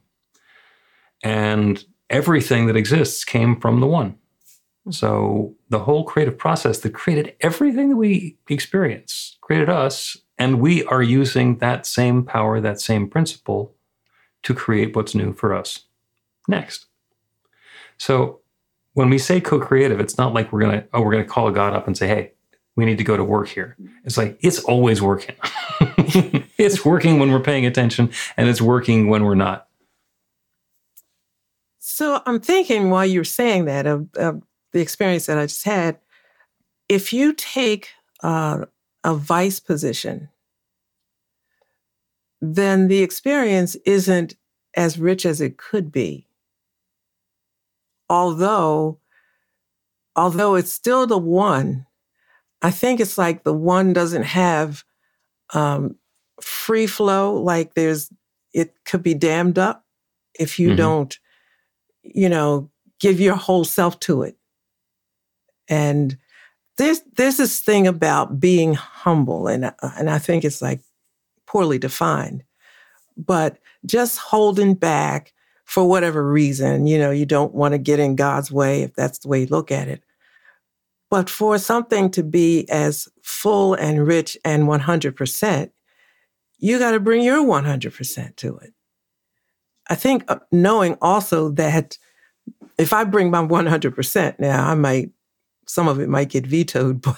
And 1.23 1.83
everything 2.09 2.67
that 2.67 2.75
exists 2.75 3.23
came 3.23 3.59
from 3.59 3.79
the 3.79 3.87
one. 3.87 4.17
So 4.91 5.55
the 5.69 5.79
whole 5.79 6.03
creative 6.03 6.37
process 6.37 6.79
that 6.79 6.93
created 6.93 7.35
everything 7.41 7.89
that 7.89 7.95
we 7.95 8.37
experience 8.47 9.37
created 9.41 9.69
us, 9.69 10.17
and 10.37 10.59
we 10.59 10.83
are 10.85 11.03
using 11.03 11.57
that 11.57 11.85
same 11.85 12.23
power, 12.23 12.59
that 12.61 12.79
same 12.79 13.07
principle 13.07 13.75
to 14.43 14.53
create 14.53 14.95
what's 14.95 15.13
new 15.13 15.33
for 15.33 15.53
us 15.53 15.81
next. 16.47 16.85
So 17.97 18.39
when 18.93 19.09
we 19.09 19.17
say 19.17 19.41
co-creative, 19.41 19.99
it's 19.99 20.17
not 20.17 20.33
like 20.33 20.51
we're 20.51 20.61
gonna 20.61 20.85
oh 20.93 21.01
we're 21.01 21.11
gonna 21.11 21.25
call 21.25 21.47
a 21.47 21.51
God 21.51 21.73
up 21.73 21.85
and 21.85 21.97
say 21.97 22.07
hey 22.07 22.31
we 22.75 22.85
need 22.85 22.97
to 22.97 23.03
go 23.03 23.17
to 23.17 23.23
work 23.23 23.49
here. 23.49 23.75
It's 24.05 24.17
like 24.17 24.37
it's 24.41 24.59
always 24.63 25.01
working. 25.01 25.35
it's 26.57 26.85
working 26.85 27.19
when 27.19 27.31
we're 27.31 27.41
paying 27.41 27.65
attention, 27.65 28.11
and 28.37 28.47
it's 28.47 28.61
working 28.61 29.09
when 29.09 29.25
we're 29.25 29.35
not. 29.35 29.67
So 31.99 32.21
I'm 32.25 32.39
thinking 32.39 32.89
while 32.89 33.05
you're 33.05 33.25
saying 33.25 33.65
that 33.65 33.85
of, 33.85 34.07
of 34.15 34.41
the 34.71 34.79
experience 34.79 35.25
that 35.25 35.37
I 35.37 35.47
just 35.47 35.65
had, 35.65 35.99
if 36.87 37.11
you 37.11 37.33
take 37.33 37.89
uh, 38.23 38.67
a 39.03 39.15
vice 39.15 39.59
position, 39.59 40.29
then 42.39 42.87
the 42.87 43.03
experience 43.03 43.75
isn't 43.85 44.37
as 44.77 44.97
rich 44.97 45.25
as 45.25 45.41
it 45.41 45.57
could 45.57 45.91
be. 45.91 46.25
Although, 48.09 48.99
although 50.15 50.55
it's 50.55 50.71
still 50.71 51.05
the 51.05 51.17
one, 51.17 51.85
I 52.61 52.71
think 52.71 53.01
it's 53.01 53.17
like 53.17 53.43
the 53.43 53.53
one 53.53 53.91
doesn't 53.91 54.23
have 54.23 54.85
um, 55.53 55.97
free 56.41 56.87
flow. 56.87 57.33
Like 57.33 57.73
there's, 57.73 58.09
it 58.53 58.73
could 58.85 59.03
be 59.03 59.15
dammed 59.15 59.59
up 59.59 59.83
if 60.39 60.59
you 60.59 60.69
mm-hmm. 60.69 60.77
don't 60.77 61.19
you 62.03 62.29
know, 62.29 62.69
give 62.99 63.19
your 63.19 63.35
whole 63.35 63.63
self 63.63 63.99
to 64.01 64.23
it. 64.23 64.37
And 65.67 66.17
there's 66.77 67.01
there's 67.15 67.37
this 67.37 67.59
thing 67.59 67.87
about 67.87 68.39
being 68.39 68.73
humble, 68.73 69.47
and 69.47 69.71
and 69.81 70.09
I 70.09 70.17
think 70.17 70.43
it's 70.43 70.61
like 70.61 70.81
poorly 71.45 71.77
defined, 71.77 72.43
but 73.17 73.57
just 73.85 74.17
holding 74.17 74.73
back 74.75 75.33
for 75.65 75.87
whatever 75.87 76.27
reason. 76.31 76.87
You 76.87 76.97
know, 76.97 77.11
you 77.11 77.25
don't 77.25 77.53
want 77.53 77.73
to 77.73 77.77
get 77.77 77.99
in 77.99 78.15
God's 78.15 78.51
way 78.51 78.81
if 78.83 78.95
that's 78.95 79.19
the 79.19 79.27
way 79.27 79.41
you 79.41 79.47
look 79.47 79.71
at 79.71 79.87
it. 79.87 80.03
But 81.09 81.29
for 81.29 81.57
something 81.57 82.11
to 82.11 82.23
be 82.23 82.69
as 82.69 83.07
full 83.23 83.73
and 83.73 84.05
rich 84.05 84.37
and 84.45 84.63
100%, 84.63 85.71
you 86.59 86.79
got 86.79 86.91
to 86.91 86.99
bring 86.99 87.23
your 87.23 87.43
100% 87.43 88.35
to 88.35 88.57
it. 88.57 88.73
I 89.89 89.95
think 89.95 90.23
uh, 90.27 90.39
knowing 90.51 90.97
also 91.01 91.49
that 91.51 91.97
if 92.77 92.93
I 92.93 93.03
bring 93.03 93.31
my 93.31 93.45
100% 93.45 94.39
now, 94.39 94.69
I 94.69 94.75
might, 94.75 95.11
some 95.67 95.87
of 95.87 95.99
it 95.99 96.09
might 96.09 96.29
get 96.29 96.45
vetoed, 96.45 97.01
but 97.01 97.17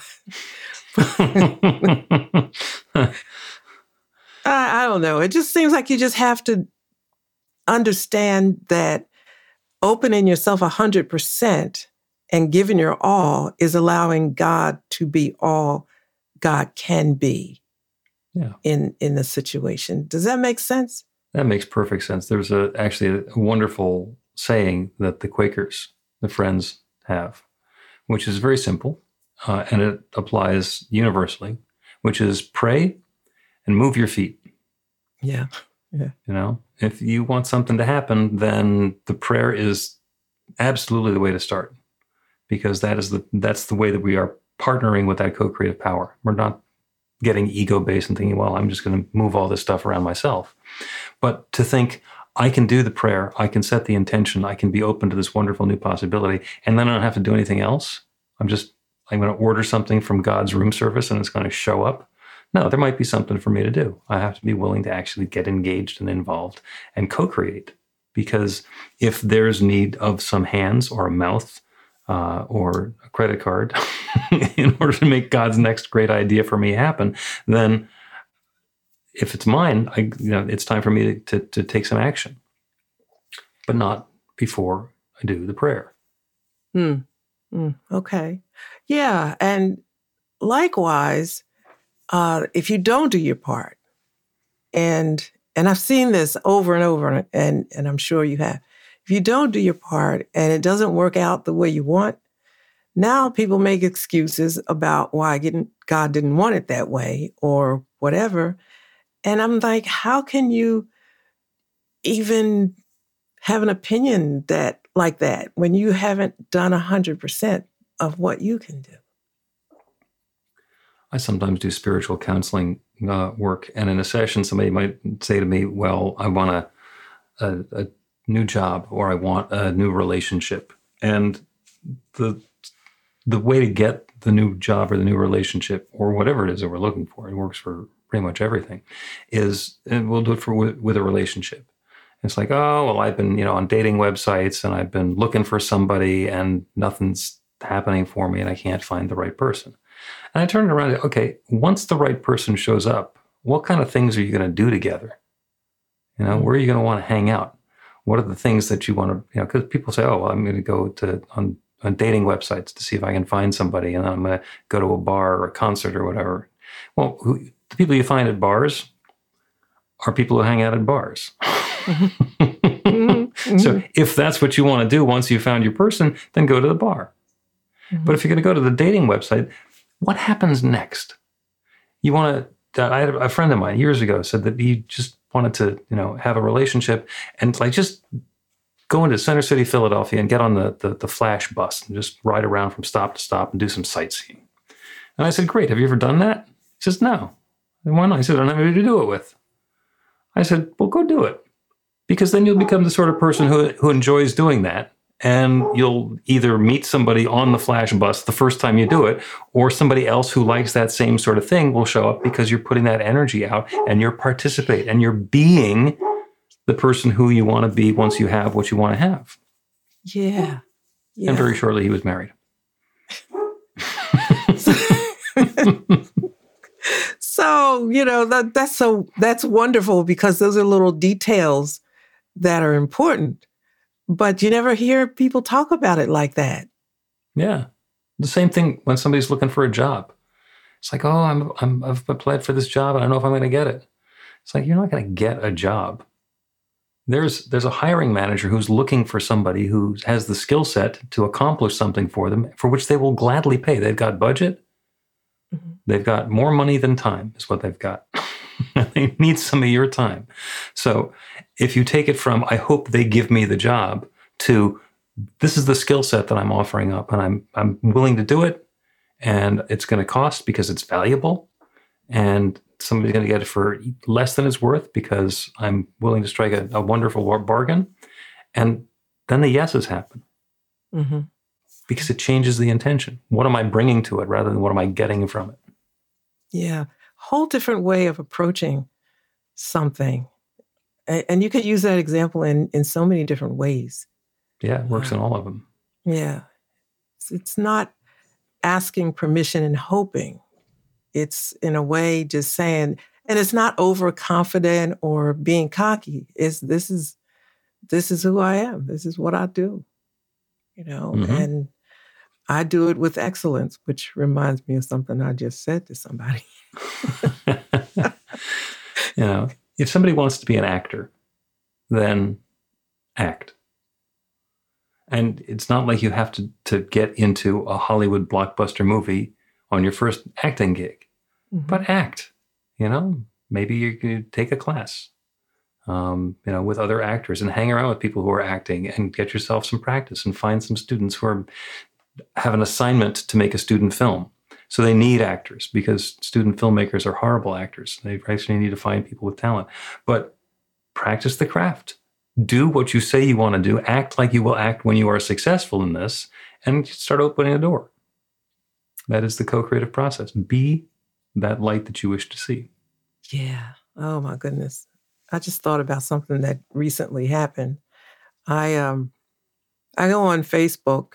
I, 4.44 4.44
I 4.44 4.86
don't 4.86 5.02
know. 5.02 5.20
It 5.20 5.28
just 5.28 5.52
seems 5.52 5.72
like 5.72 5.90
you 5.90 5.98
just 5.98 6.16
have 6.16 6.42
to 6.44 6.66
understand 7.68 8.60
that 8.68 9.06
opening 9.82 10.26
yourself 10.26 10.60
100% 10.60 11.86
and 12.30 12.52
giving 12.52 12.78
your 12.78 12.96
all 13.00 13.52
is 13.58 13.74
allowing 13.74 14.34
God 14.34 14.78
to 14.90 15.06
be 15.06 15.34
all 15.40 15.86
God 16.40 16.72
can 16.74 17.14
be 17.14 17.62
yeah. 18.34 18.52
in 18.64 18.94
in 19.00 19.14
the 19.14 19.24
situation. 19.24 20.06
Does 20.08 20.24
that 20.24 20.38
make 20.38 20.58
sense? 20.58 21.04
That 21.34 21.46
makes 21.46 21.64
perfect 21.64 22.04
sense. 22.04 22.28
There's 22.28 22.50
a 22.50 22.72
actually 22.76 23.24
a 23.26 23.38
wonderful 23.38 24.16
saying 24.34 24.90
that 24.98 25.20
the 25.20 25.28
Quakers, 25.28 25.88
the 26.20 26.28
Friends, 26.28 26.80
have, 27.04 27.42
which 28.06 28.28
is 28.28 28.38
very 28.38 28.58
simple, 28.58 29.00
uh, 29.46 29.64
and 29.70 29.82
it 29.82 30.00
applies 30.14 30.84
universally, 30.90 31.58
which 32.02 32.20
is 32.20 32.42
pray 32.42 32.98
and 33.66 33.76
move 33.76 33.96
your 33.96 34.08
feet. 34.08 34.40
Yeah, 35.22 35.46
yeah. 35.90 36.10
You 36.26 36.34
know, 36.34 36.60
if 36.80 37.00
you 37.00 37.24
want 37.24 37.46
something 37.46 37.78
to 37.78 37.84
happen, 37.84 38.36
then 38.36 38.96
the 39.06 39.14
prayer 39.14 39.52
is 39.52 39.96
absolutely 40.58 41.12
the 41.12 41.20
way 41.20 41.32
to 41.32 41.40
start, 41.40 41.74
because 42.48 42.82
that 42.82 42.98
is 42.98 43.10
the 43.10 43.24
that's 43.32 43.66
the 43.66 43.74
way 43.74 43.90
that 43.90 44.02
we 44.02 44.16
are 44.16 44.36
partnering 44.60 45.06
with 45.06 45.18
that 45.18 45.34
co-creative 45.34 45.80
power. 45.80 46.16
We're 46.22 46.34
not 46.34 46.60
getting 47.22 47.46
ego 47.46 47.78
based 47.78 48.08
and 48.08 48.18
thinking, 48.18 48.36
well, 48.36 48.56
I'm 48.56 48.68
just 48.68 48.82
going 48.84 49.02
to 49.02 49.08
move 49.12 49.36
all 49.36 49.48
this 49.48 49.60
stuff 49.60 49.86
around 49.86 50.02
myself. 50.02 50.56
But 51.22 51.50
to 51.52 51.64
think, 51.64 52.02
I 52.36 52.50
can 52.50 52.66
do 52.66 52.82
the 52.82 52.90
prayer, 52.90 53.32
I 53.38 53.46
can 53.46 53.62
set 53.62 53.84
the 53.84 53.94
intention, 53.94 54.44
I 54.44 54.54
can 54.54 54.70
be 54.70 54.82
open 54.82 55.08
to 55.10 55.16
this 55.16 55.34
wonderful 55.34 55.66
new 55.66 55.76
possibility, 55.76 56.44
and 56.66 56.78
then 56.78 56.88
I 56.88 56.94
don't 56.94 57.02
have 57.02 57.14
to 57.14 57.20
do 57.20 57.34
anything 57.34 57.60
else. 57.60 58.02
I'm 58.40 58.48
just, 58.48 58.74
I'm 59.10 59.20
going 59.20 59.32
to 59.32 59.38
order 59.38 59.62
something 59.62 60.00
from 60.00 60.22
God's 60.22 60.54
room 60.54 60.72
service 60.72 61.10
and 61.10 61.20
it's 61.20 61.28
going 61.28 61.44
to 61.44 61.50
show 61.50 61.82
up. 61.82 62.10
No, 62.54 62.68
there 62.68 62.78
might 62.78 62.98
be 62.98 63.04
something 63.04 63.38
for 63.38 63.50
me 63.50 63.62
to 63.62 63.70
do. 63.70 64.00
I 64.08 64.18
have 64.18 64.34
to 64.34 64.44
be 64.44 64.52
willing 64.52 64.82
to 64.82 64.92
actually 64.92 65.26
get 65.26 65.48
engaged 65.48 66.00
and 66.00 66.10
involved 66.10 66.60
and 66.96 67.10
co 67.10 67.26
create. 67.26 67.74
Because 68.14 68.62
if 69.00 69.22
there's 69.22 69.62
need 69.62 69.96
of 69.96 70.20
some 70.20 70.44
hands 70.44 70.90
or 70.90 71.06
a 71.06 71.10
mouth 71.10 71.62
uh, 72.08 72.44
or 72.48 72.92
a 73.06 73.08
credit 73.10 73.40
card 73.40 73.74
in 74.56 74.76
order 74.80 74.92
to 74.98 75.06
make 75.06 75.30
God's 75.30 75.56
next 75.56 75.86
great 75.86 76.10
idea 76.10 76.44
for 76.44 76.58
me 76.58 76.72
happen, 76.72 77.16
then 77.46 77.88
if 79.14 79.34
it's 79.34 79.46
mine, 79.46 79.88
I, 79.96 80.10
you 80.18 80.30
know, 80.30 80.46
it's 80.48 80.64
time 80.64 80.82
for 80.82 80.90
me 80.90 81.14
to, 81.14 81.20
to, 81.20 81.40
to 81.40 81.62
take 81.62 81.86
some 81.86 81.98
action, 81.98 82.40
but 83.66 83.76
not 83.76 84.08
before 84.36 84.92
I 85.22 85.26
do 85.26 85.46
the 85.46 85.54
prayer. 85.54 85.92
Hmm. 86.72 86.98
Mm, 87.52 87.76
okay. 87.90 88.40
Yeah. 88.86 89.34
And 89.40 89.82
likewise, 90.40 91.44
uh, 92.08 92.46
if 92.54 92.70
you 92.70 92.78
don't 92.78 93.10
do 93.10 93.18
your 93.18 93.36
part, 93.36 93.78
and 94.72 95.30
and 95.54 95.68
I've 95.68 95.78
seen 95.78 96.12
this 96.12 96.36
over 96.44 96.74
and 96.74 96.82
over, 96.82 97.26
and 97.32 97.66
and 97.70 97.88
I'm 97.88 97.98
sure 97.98 98.24
you 98.24 98.38
have. 98.38 98.60
If 99.04 99.10
you 99.10 99.20
don't 99.20 99.50
do 99.50 99.58
your 99.58 99.74
part 99.74 100.28
and 100.32 100.52
it 100.52 100.62
doesn't 100.62 100.94
work 100.94 101.16
out 101.16 101.44
the 101.44 101.52
way 101.52 101.68
you 101.68 101.82
want, 101.82 102.16
now 102.94 103.28
people 103.30 103.58
make 103.58 103.82
excuses 103.82 104.60
about 104.68 105.12
why 105.12 105.38
God 105.86 106.12
didn't 106.12 106.36
want 106.36 106.54
it 106.54 106.68
that 106.68 106.88
way 106.88 107.32
or 107.42 107.84
whatever. 107.98 108.56
And 109.24 109.40
I'm 109.40 109.60
like, 109.60 109.86
how 109.86 110.22
can 110.22 110.50
you 110.50 110.88
even 112.02 112.74
have 113.40 113.62
an 113.62 113.68
opinion 113.68 114.44
that 114.48 114.80
like 114.94 115.18
that 115.18 115.52
when 115.54 115.74
you 115.74 115.92
haven't 115.92 116.50
done 116.50 116.72
100% 116.72 117.64
of 118.00 118.18
what 118.18 118.40
you 118.40 118.58
can 118.58 118.82
do? 118.82 118.92
I 121.12 121.18
sometimes 121.18 121.60
do 121.60 121.70
spiritual 121.70 122.16
counseling 122.16 122.80
uh, 123.06 123.32
work, 123.36 123.70
and 123.74 123.90
in 123.90 124.00
a 124.00 124.04
session, 124.04 124.44
somebody 124.44 124.70
might 124.70 124.98
say 125.20 125.38
to 125.38 125.44
me, 125.44 125.66
"Well, 125.66 126.14
I 126.18 126.28
want 126.28 126.50
a, 126.50 127.44
a, 127.44 127.82
a 127.82 127.86
new 128.26 128.44
job 128.44 128.86
or 128.90 129.10
I 129.10 129.14
want 129.14 129.52
a 129.52 129.72
new 129.72 129.90
relationship," 129.90 130.72
and 131.02 131.44
the 132.14 132.42
the 133.26 133.38
way 133.38 133.60
to 133.60 133.66
get 133.66 134.08
the 134.20 134.32
new 134.32 134.56
job 134.56 134.90
or 134.90 134.96
the 134.96 135.04
new 135.04 135.16
relationship 135.16 135.88
or 135.92 136.12
whatever 136.12 136.48
it 136.48 136.52
is 136.52 136.60
that 136.60 136.68
we're 136.68 136.78
looking 136.78 137.06
for, 137.06 137.28
it 137.28 137.34
works 137.34 137.58
for 137.58 137.88
pretty 138.12 138.26
much 138.26 138.42
everything, 138.42 138.82
is 139.30 139.78
and 139.86 140.10
we'll 140.10 140.20
do 140.20 140.32
it 140.32 140.42
for 140.42 140.52
with, 140.52 140.98
a 140.98 141.02
relationship. 141.02 141.66
It's 142.22 142.36
like, 142.36 142.50
oh 142.50 142.84
well, 142.84 143.00
I've 143.00 143.16
been 143.16 143.38
you 143.38 143.44
know 143.44 143.54
on 143.54 143.66
dating 143.66 143.96
websites 143.96 144.64
and 144.64 144.74
I've 144.74 144.90
been 144.90 145.14
looking 145.14 145.44
for 145.44 145.58
somebody 145.58 146.28
and 146.28 146.66
nothing's 146.76 147.40
happening 147.62 148.04
for 148.04 148.28
me 148.28 148.42
and 148.42 148.50
I 148.50 148.54
can't 148.54 148.84
find 148.84 149.08
the 149.08 149.14
right 149.14 149.34
person. 149.34 149.74
And 150.34 150.42
I 150.42 150.46
turned 150.46 150.70
around. 150.70 150.96
Okay, 150.96 151.38
once 151.48 151.86
the 151.86 151.96
right 151.96 152.22
person 152.22 152.54
shows 152.54 152.86
up, 152.86 153.18
what 153.44 153.64
kind 153.64 153.80
of 153.80 153.90
things 153.90 154.18
are 154.18 154.22
you 154.22 154.30
going 154.30 154.46
to 154.46 154.62
do 154.62 154.68
together? 154.68 155.18
You 156.18 156.26
know, 156.26 156.32
mm-hmm. 156.32 156.44
where 156.44 156.54
are 156.54 156.58
you 156.58 156.66
going 156.66 156.78
to 156.78 156.84
want 156.84 157.00
to 157.00 157.08
hang 157.08 157.30
out? 157.30 157.56
What 158.04 158.18
are 158.18 158.28
the 158.28 158.34
things 158.34 158.68
that 158.68 158.86
you 158.86 158.94
want 158.94 159.10
to, 159.10 159.24
you 159.32 159.40
know, 159.40 159.46
because 159.46 159.66
people 159.70 159.90
say, 159.90 160.04
oh, 160.04 160.18
well, 160.18 160.32
I'm 160.32 160.44
going 160.44 160.56
to 160.56 160.62
go 160.62 160.88
to 160.88 161.22
on, 161.34 161.56
on 161.82 161.94
dating 161.94 162.24
websites 162.24 162.74
to 162.74 162.82
see 162.82 162.94
if 162.94 163.04
I 163.04 163.14
can 163.14 163.24
find 163.24 163.54
somebody, 163.54 163.94
and 163.94 164.04
then 164.04 164.12
I'm 164.12 164.22
going 164.22 164.38
to 164.38 164.44
go 164.68 164.80
to 164.80 164.92
a 164.92 164.98
bar 164.98 165.38
or 165.38 165.46
a 165.46 165.50
concert 165.50 165.96
or 165.96 166.04
whatever. 166.04 166.50
Well, 166.94 167.16
who, 167.22 167.48
the 167.72 167.76
people 167.76 167.94
you 167.94 168.02
find 168.02 168.28
at 168.28 168.38
bars 168.38 168.90
are 170.06 170.12
people 170.12 170.36
who 170.36 170.42
hang 170.42 170.62
out 170.62 170.74
at 170.74 170.86
bars. 170.86 171.32
mm-hmm. 171.42 173.58
So 173.58 173.82
if 173.94 174.14
that's 174.14 174.40
what 174.40 174.56
you 174.56 174.64
want 174.64 174.82
to 174.82 174.96
do 174.96 175.04
once 175.04 175.30
you 175.30 175.40
found 175.40 175.64
your 175.64 175.72
person, 175.72 176.16
then 176.34 176.46
go 176.46 176.60
to 176.60 176.68
the 176.68 176.74
bar. 176.74 177.12
Mm-hmm. 177.90 178.04
But 178.04 178.14
if 178.14 178.22
you're 178.22 178.28
going 178.28 178.42
to 178.42 178.42
go 178.42 178.54
to 178.54 178.60
the 178.60 178.70
dating 178.70 179.06
website, 179.06 179.50
what 179.98 180.16
happens 180.16 180.62
next? 180.62 181.16
You 182.02 182.12
want 182.12 182.46
to, 182.74 182.82
I 182.82 183.00
had 183.00 183.14
a 183.14 183.28
friend 183.28 183.52
of 183.52 183.58
mine 183.58 183.78
years 183.78 184.00
ago 184.00 184.22
said 184.22 184.44
that 184.44 184.58
he 184.58 184.84
just 184.88 185.16
wanted 185.32 185.54
to, 185.54 185.80
you 185.88 185.96
know, 185.96 186.16
have 186.16 186.36
a 186.36 186.42
relationship 186.42 187.08
and 187.40 187.58
like 187.58 187.72
just 187.72 188.04
go 188.88 189.04
into 189.04 189.16
Center 189.16 189.42
City, 189.42 189.64
Philadelphia 189.64 190.20
and 190.20 190.28
get 190.28 190.40
on 190.40 190.54
the, 190.54 190.76
the, 190.80 190.90
the 190.90 191.06
PHLASH 191.06 191.54
bus 191.54 191.86
and 191.86 191.96
just 191.96 192.18
ride 192.24 192.44
around 192.44 192.70
from 192.70 192.84
stop 192.84 193.14
to 193.14 193.20
stop 193.20 193.52
and 193.52 193.60
do 193.60 193.68
some 193.68 193.84
sightseeing. 193.84 194.40
And 195.16 195.26
I 195.26 195.30
said, 195.30 195.46
great. 195.46 195.68
Have 195.68 195.78
you 195.78 195.86
ever 195.86 195.96
done 195.96 196.18
that? 196.18 196.46
He 196.46 196.82
says, 196.82 197.00
no. 197.00 197.36
And 197.84 197.96
why 197.96 198.06
not? 198.06 198.18
He 198.18 198.22
said, 198.22 198.36
I 198.36 198.40
don't 198.40 198.48
have 198.48 198.58
anybody 198.58 198.80
to 198.80 198.86
do 198.86 199.02
it 199.02 199.06
with. 199.06 199.34
I 200.34 200.42
said, 200.42 200.70
well, 200.78 200.88
go 200.88 201.04
do 201.04 201.24
it. 201.24 201.40
Because 202.06 202.32
then 202.32 202.46
you'll 202.46 202.58
become 202.58 202.84
the 202.84 202.90
sort 202.90 203.08
of 203.08 203.18
person 203.18 203.48
who, 203.48 203.68
who 203.80 203.90
enjoys 203.90 204.34
doing 204.34 204.62
that 204.62 204.92
and 205.22 205.64
you'll 205.74 206.18
either 206.26 206.58
meet 206.58 206.84
somebody 206.84 207.26
on 207.26 207.52
the 207.52 207.58
PHLASH 207.58 207.98
bus 207.98 208.24
the 208.24 208.32
first 208.32 208.60
time 208.60 208.76
you 208.76 208.86
do 208.86 209.06
it, 209.06 209.22
or 209.52 209.70
somebody 209.70 210.06
else 210.06 210.32
who 210.32 210.42
likes 210.42 210.72
that 210.72 210.90
same 210.90 211.16
sort 211.16 211.38
of 211.38 211.48
thing 211.48 211.72
will 211.72 211.84
show 211.84 212.10
up 212.10 212.24
because 212.24 212.50
you're 212.50 212.58
putting 212.58 212.84
that 212.84 213.00
energy 213.00 213.46
out 213.46 213.72
and 213.88 214.00
you're 214.00 214.10
participating 214.10 214.88
and 214.88 215.00
you're 215.00 215.12
being 215.12 215.96
the 216.66 216.74
person 216.74 217.12
who 217.12 217.30
you 217.30 217.44
want 217.44 217.64
to 217.64 217.68
be 217.68 217.92
once 217.92 218.18
you 218.18 218.26
have 218.26 218.56
what 218.56 218.70
you 218.70 218.76
want 218.76 218.94
to 218.94 218.98
have. 218.98 219.38
Yeah. 220.04 220.60
yeah. 221.14 221.28
And 221.28 221.38
very 221.38 221.54
shortly 221.54 221.84
he 221.84 221.88
was 221.88 222.04
married. 222.04 222.32
so, 227.32 227.88
you 227.88 228.04
know, 228.04 228.24
that, 228.26 228.54
that's 228.54 228.76
so 228.76 229.06
that's 229.18 229.44
wonderful 229.44 230.04
because 230.04 230.38
those 230.38 230.56
are 230.56 230.64
little 230.64 230.92
details 230.92 231.80
that 232.36 232.62
are 232.62 232.74
important 232.74 233.46
but 234.08 234.42
you 234.42 234.50
never 234.50 234.74
hear 234.74 235.06
people 235.06 235.42
talk 235.42 235.70
about 235.70 235.98
it 235.98 236.08
like 236.08 236.34
that. 236.34 236.68
Yeah. 237.34 237.66
The 238.18 238.28
same 238.28 238.50
thing 238.50 238.80
when 238.84 238.96
somebody's 238.96 239.30
looking 239.30 239.48
for 239.48 239.64
a 239.64 239.70
job. 239.70 240.12
It's 240.78 240.92
like, 240.92 241.04
oh, 241.04 241.10
I'm, 241.10 241.52
I'm 241.60 241.84
I've 241.84 242.08
applied 242.08 242.44
for 242.44 242.52
this 242.52 242.68
job. 242.68 242.96
I 242.96 243.00
don't 243.00 243.10
know 243.10 243.16
if 243.16 243.24
I'm 243.24 243.30
going 243.30 243.42
to 243.42 243.48
get 243.48 243.66
it. 243.66 243.86
It's 244.42 244.54
like 244.54 244.66
you're 244.66 244.76
not 244.76 244.90
going 244.90 245.04
to 245.04 245.10
get 245.10 245.44
a 245.44 245.52
job. 245.52 246.04
There's 247.06 247.46
there's 247.46 247.64
a 247.64 247.70
hiring 247.70 248.12
manager 248.12 248.48
who's 248.48 248.70
looking 248.70 249.04
for 249.04 249.20
somebody 249.20 249.66
who 249.66 249.96
has 250.04 250.26
the 250.26 250.34
skill 250.34 250.64
set 250.64 251.00
to 251.12 251.24
accomplish 251.24 251.76
something 251.76 252.08
for 252.08 252.30
them, 252.30 252.50
for 252.56 252.68
which 252.68 252.88
they 252.88 252.96
will 252.96 253.12
gladly 253.12 253.58
pay. 253.58 253.78
They've 253.78 253.96
got 253.96 254.18
budget. 254.18 254.61
Mm-hmm. 255.54 255.70
They've 255.86 256.04
got 256.04 256.30
more 256.30 256.50
money 256.50 256.76
than 256.76 256.96
time. 256.96 257.34
Is 257.36 257.48
what 257.48 257.60
they've 257.60 257.78
got. 257.78 258.06
they 258.94 259.14
need 259.18 259.38
some 259.38 259.62
of 259.62 259.68
your 259.68 259.86
time. 259.86 260.26
So 260.74 261.12
if 261.58 261.76
you 261.76 261.84
take 261.84 262.08
it 262.08 262.18
from, 262.18 262.44
I 262.48 262.56
hope 262.56 262.88
they 262.88 263.04
give 263.04 263.30
me 263.30 263.44
the 263.44 263.56
job, 263.56 264.06
to 264.40 264.80
this 265.40 265.56
is 265.56 265.66
the 265.66 265.74
skill 265.74 266.02
set 266.02 266.28
that 266.28 266.38
I'm 266.38 266.52
offering 266.52 266.92
up, 266.92 267.12
and 267.12 267.20
I'm 267.20 267.44
I'm 267.54 267.78
willing 267.82 268.16
to 268.16 268.24
do 268.24 268.42
it, 268.42 268.66
and 269.20 269.62
it's 269.68 269.84
going 269.84 269.98
to 269.98 270.04
cost 270.06 270.46
because 270.46 270.70
it's 270.70 270.82
valuable, 270.82 271.48
and 272.08 272.60
somebody's 272.80 273.12
going 273.12 273.24
to 273.24 273.32
get 273.32 273.42
it 273.42 273.46
for 273.46 273.78
less 274.06 274.34
than 274.34 274.46
it's 274.46 274.60
worth 274.60 274.92
because 274.92 275.50
I'm 275.58 275.88
willing 276.00 276.22
to 276.22 276.28
strike 276.28 276.52
a, 276.52 276.68
a 276.72 276.80
wonderful 276.80 277.38
bargain, 277.40 277.94
and 278.54 278.86
then 279.28 279.40
the 279.40 279.48
yeses 279.48 279.86
happen 279.86 280.24
Mm-hmm. 280.94 281.20
Because 281.88 282.10
it 282.10 282.18
changes 282.18 282.58
the 282.58 282.70
intention. 282.70 283.20
What 283.28 283.46
am 283.46 283.56
I 283.56 283.62
bringing 283.62 284.02
to 284.04 284.20
it 284.20 284.28
rather 284.28 284.50
than 284.50 284.60
what 284.60 284.70
am 284.70 284.78
I 284.78 284.86
getting 284.86 285.26
from 285.26 285.50
it? 285.50 285.58
Yeah. 286.52 286.84
Whole 287.16 287.46
different 287.46 287.82
way 287.82 288.06
of 288.06 288.18
approaching 288.18 288.88
something. 289.54 290.28
And 291.06 291.42
you 291.42 291.50
could 291.50 291.64
use 291.64 291.82
that 291.82 291.98
example 291.98 292.42
in, 292.42 292.68
in 292.72 292.84
so 292.84 293.04
many 293.04 293.24
different 293.24 293.54
ways. 293.54 294.06
Yeah, 294.62 294.82
it 294.82 294.86
works 294.86 295.10
in 295.10 295.18
um, 295.18 295.24
all 295.24 295.36
of 295.36 295.44
them. 295.44 295.66
Yeah. 296.04 296.42
It's, 297.16 297.32
it's 297.32 297.58
not 297.58 297.92
asking 298.62 299.14
permission 299.14 299.64
and 299.64 299.76
hoping. 299.76 300.40
It's 301.14 301.52
in 301.62 301.74
a 301.74 301.82
way 301.82 302.24
just 302.24 302.54
saying, 302.54 302.98
and 303.26 303.38
it's 303.38 303.52
not 303.52 303.78
overconfident 303.78 304.98
or 305.02 305.32
being 305.34 305.68
cocky. 305.68 306.28
It's 306.34 306.60
this 306.60 306.90
is 306.90 307.16
this 307.90 308.10
is 308.10 308.22
who 308.22 308.38
I 308.38 308.56
am. 308.56 308.86
This 308.86 309.04
is 309.04 309.18
what 309.18 309.34
I 309.34 309.46
do. 309.46 309.84
You 310.76 310.84
know, 310.84 311.12
Mhm. 311.14 311.28
and 311.28 311.68
I 312.48 312.64
do 312.64 312.88
it 312.88 312.96
with 312.98 313.18
excellence, 313.18 313.78
which 313.84 314.16
reminds 314.16 314.66
me 314.66 314.76
of 314.76 314.84
something 314.84 315.20
I 315.20 315.32
just 315.32 315.62
said 315.62 315.86
to 315.86 315.94
somebody. 315.94 316.44
you 319.16 319.24
know, 319.24 319.48
if 319.78 319.88
somebody 319.88 320.12
wants 320.12 320.38
to 320.38 320.46
be 320.46 320.56
an 320.56 320.64
actor, 320.64 321.10
then 321.90 322.38
act. 323.16 323.54
And 325.08 325.42
it's 325.46 325.68
not 325.68 325.86
like 325.86 326.02
you 326.02 326.10
have 326.10 326.32
to, 326.32 326.50
to 326.64 326.80
get 326.80 327.14
into 327.18 327.60
a 327.62 327.76
Hollywood 327.76 328.28
blockbuster 328.28 328.84
movie 328.84 329.34
on 329.70 329.82
your 329.82 329.92
first 329.92 330.26
acting 330.42 330.72
gig, 330.72 331.06
but 331.50 331.88
act. 331.88 332.32
You 332.78 332.88
know, 332.88 333.22
maybe 333.50 333.76
you 333.76 333.96
could 333.98 334.32
take 334.32 334.50
a 334.52 334.56
class, 334.56 335.10
um, 335.86 336.36
you 336.46 336.52
know, 336.52 336.62
with 336.62 336.78
other 336.78 337.02
actors 337.02 337.42
and 337.42 337.50
hang 337.50 337.72
around 337.72 337.88
with 337.88 338.00
people 338.00 338.22
who 338.22 338.30
are 338.30 338.42
acting 338.42 338.88
and 338.88 339.14
get 339.14 339.32
yourself 339.32 339.66
some 339.66 339.80
practice 339.80 340.24
and 340.24 340.36
find 340.36 340.62
some 340.62 340.76
students 340.76 341.16
who 341.16 341.26
are 341.26 341.46
have 342.36 342.54
an 342.54 342.62
assignment 342.62 343.16
to 343.16 343.36
make 343.36 343.54
a 343.54 343.58
student 343.58 343.94
film. 343.94 344.30
So 344.68 344.82
they 344.82 344.94
need 344.94 345.20
actors 345.20 345.68
because 345.72 346.16
student 346.20 346.56
filmmakers 346.56 347.04
are 347.04 347.12
horrible 347.12 347.54
actors. 347.54 348.00
They 348.02 348.20
actually 348.28 348.58
need 348.58 348.70
to 348.70 348.76
find 348.76 349.06
people 349.06 349.26
with 349.26 349.36
talent. 349.36 349.68
But 350.06 350.36
practice 350.94 351.36
the 351.36 351.46
craft. 351.46 351.96
Do 352.42 352.68
what 352.68 352.94
you 352.94 353.00
say 353.00 353.24
you 353.24 353.36
want 353.36 353.54
to 353.54 353.60
do. 353.60 353.80
Act 353.80 354.18
like 354.18 354.32
you 354.32 354.42
will 354.42 354.56
act 354.56 354.84
when 354.84 354.96
you 354.96 355.08
are 355.08 355.20
successful 355.20 355.82
in 355.82 355.92
this 355.92 356.28
and 356.64 356.86
start 356.86 357.20
opening 357.20 357.52
a 357.52 357.58
door. 357.58 357.90
That 359.08 359.24
is 359.24 359.36
the 359.36 359.44
co 359.44 359.62
creative 359.62 359.92
process. 359.92 360.30
Be 360.30 360.86
that 361.34 361.60
light 361.60 361.86
that 361.86 362.02
you 362.02 362.08
wish 362.08 362.28
to 362.30 362.38
see. 362.38 362.70
Yeah. 363.30 363.72
Oh 363.96 364.20
my 364.20 364.36
goodness. 364.36 364.86
I 365.32 365.38
just 365.38 365.62
thought 365.62 365.80
about 365.80 366.02
something 366.02 366.42
that 366.42 366.60
recently 366.72 367.26
happened. 367.26 367.78
I 368.46 368.76
um 368.76 369.12
I 369.96 370.08
go 370.08 370.22
on 370.22 370.42
Facebook 370.42 371.12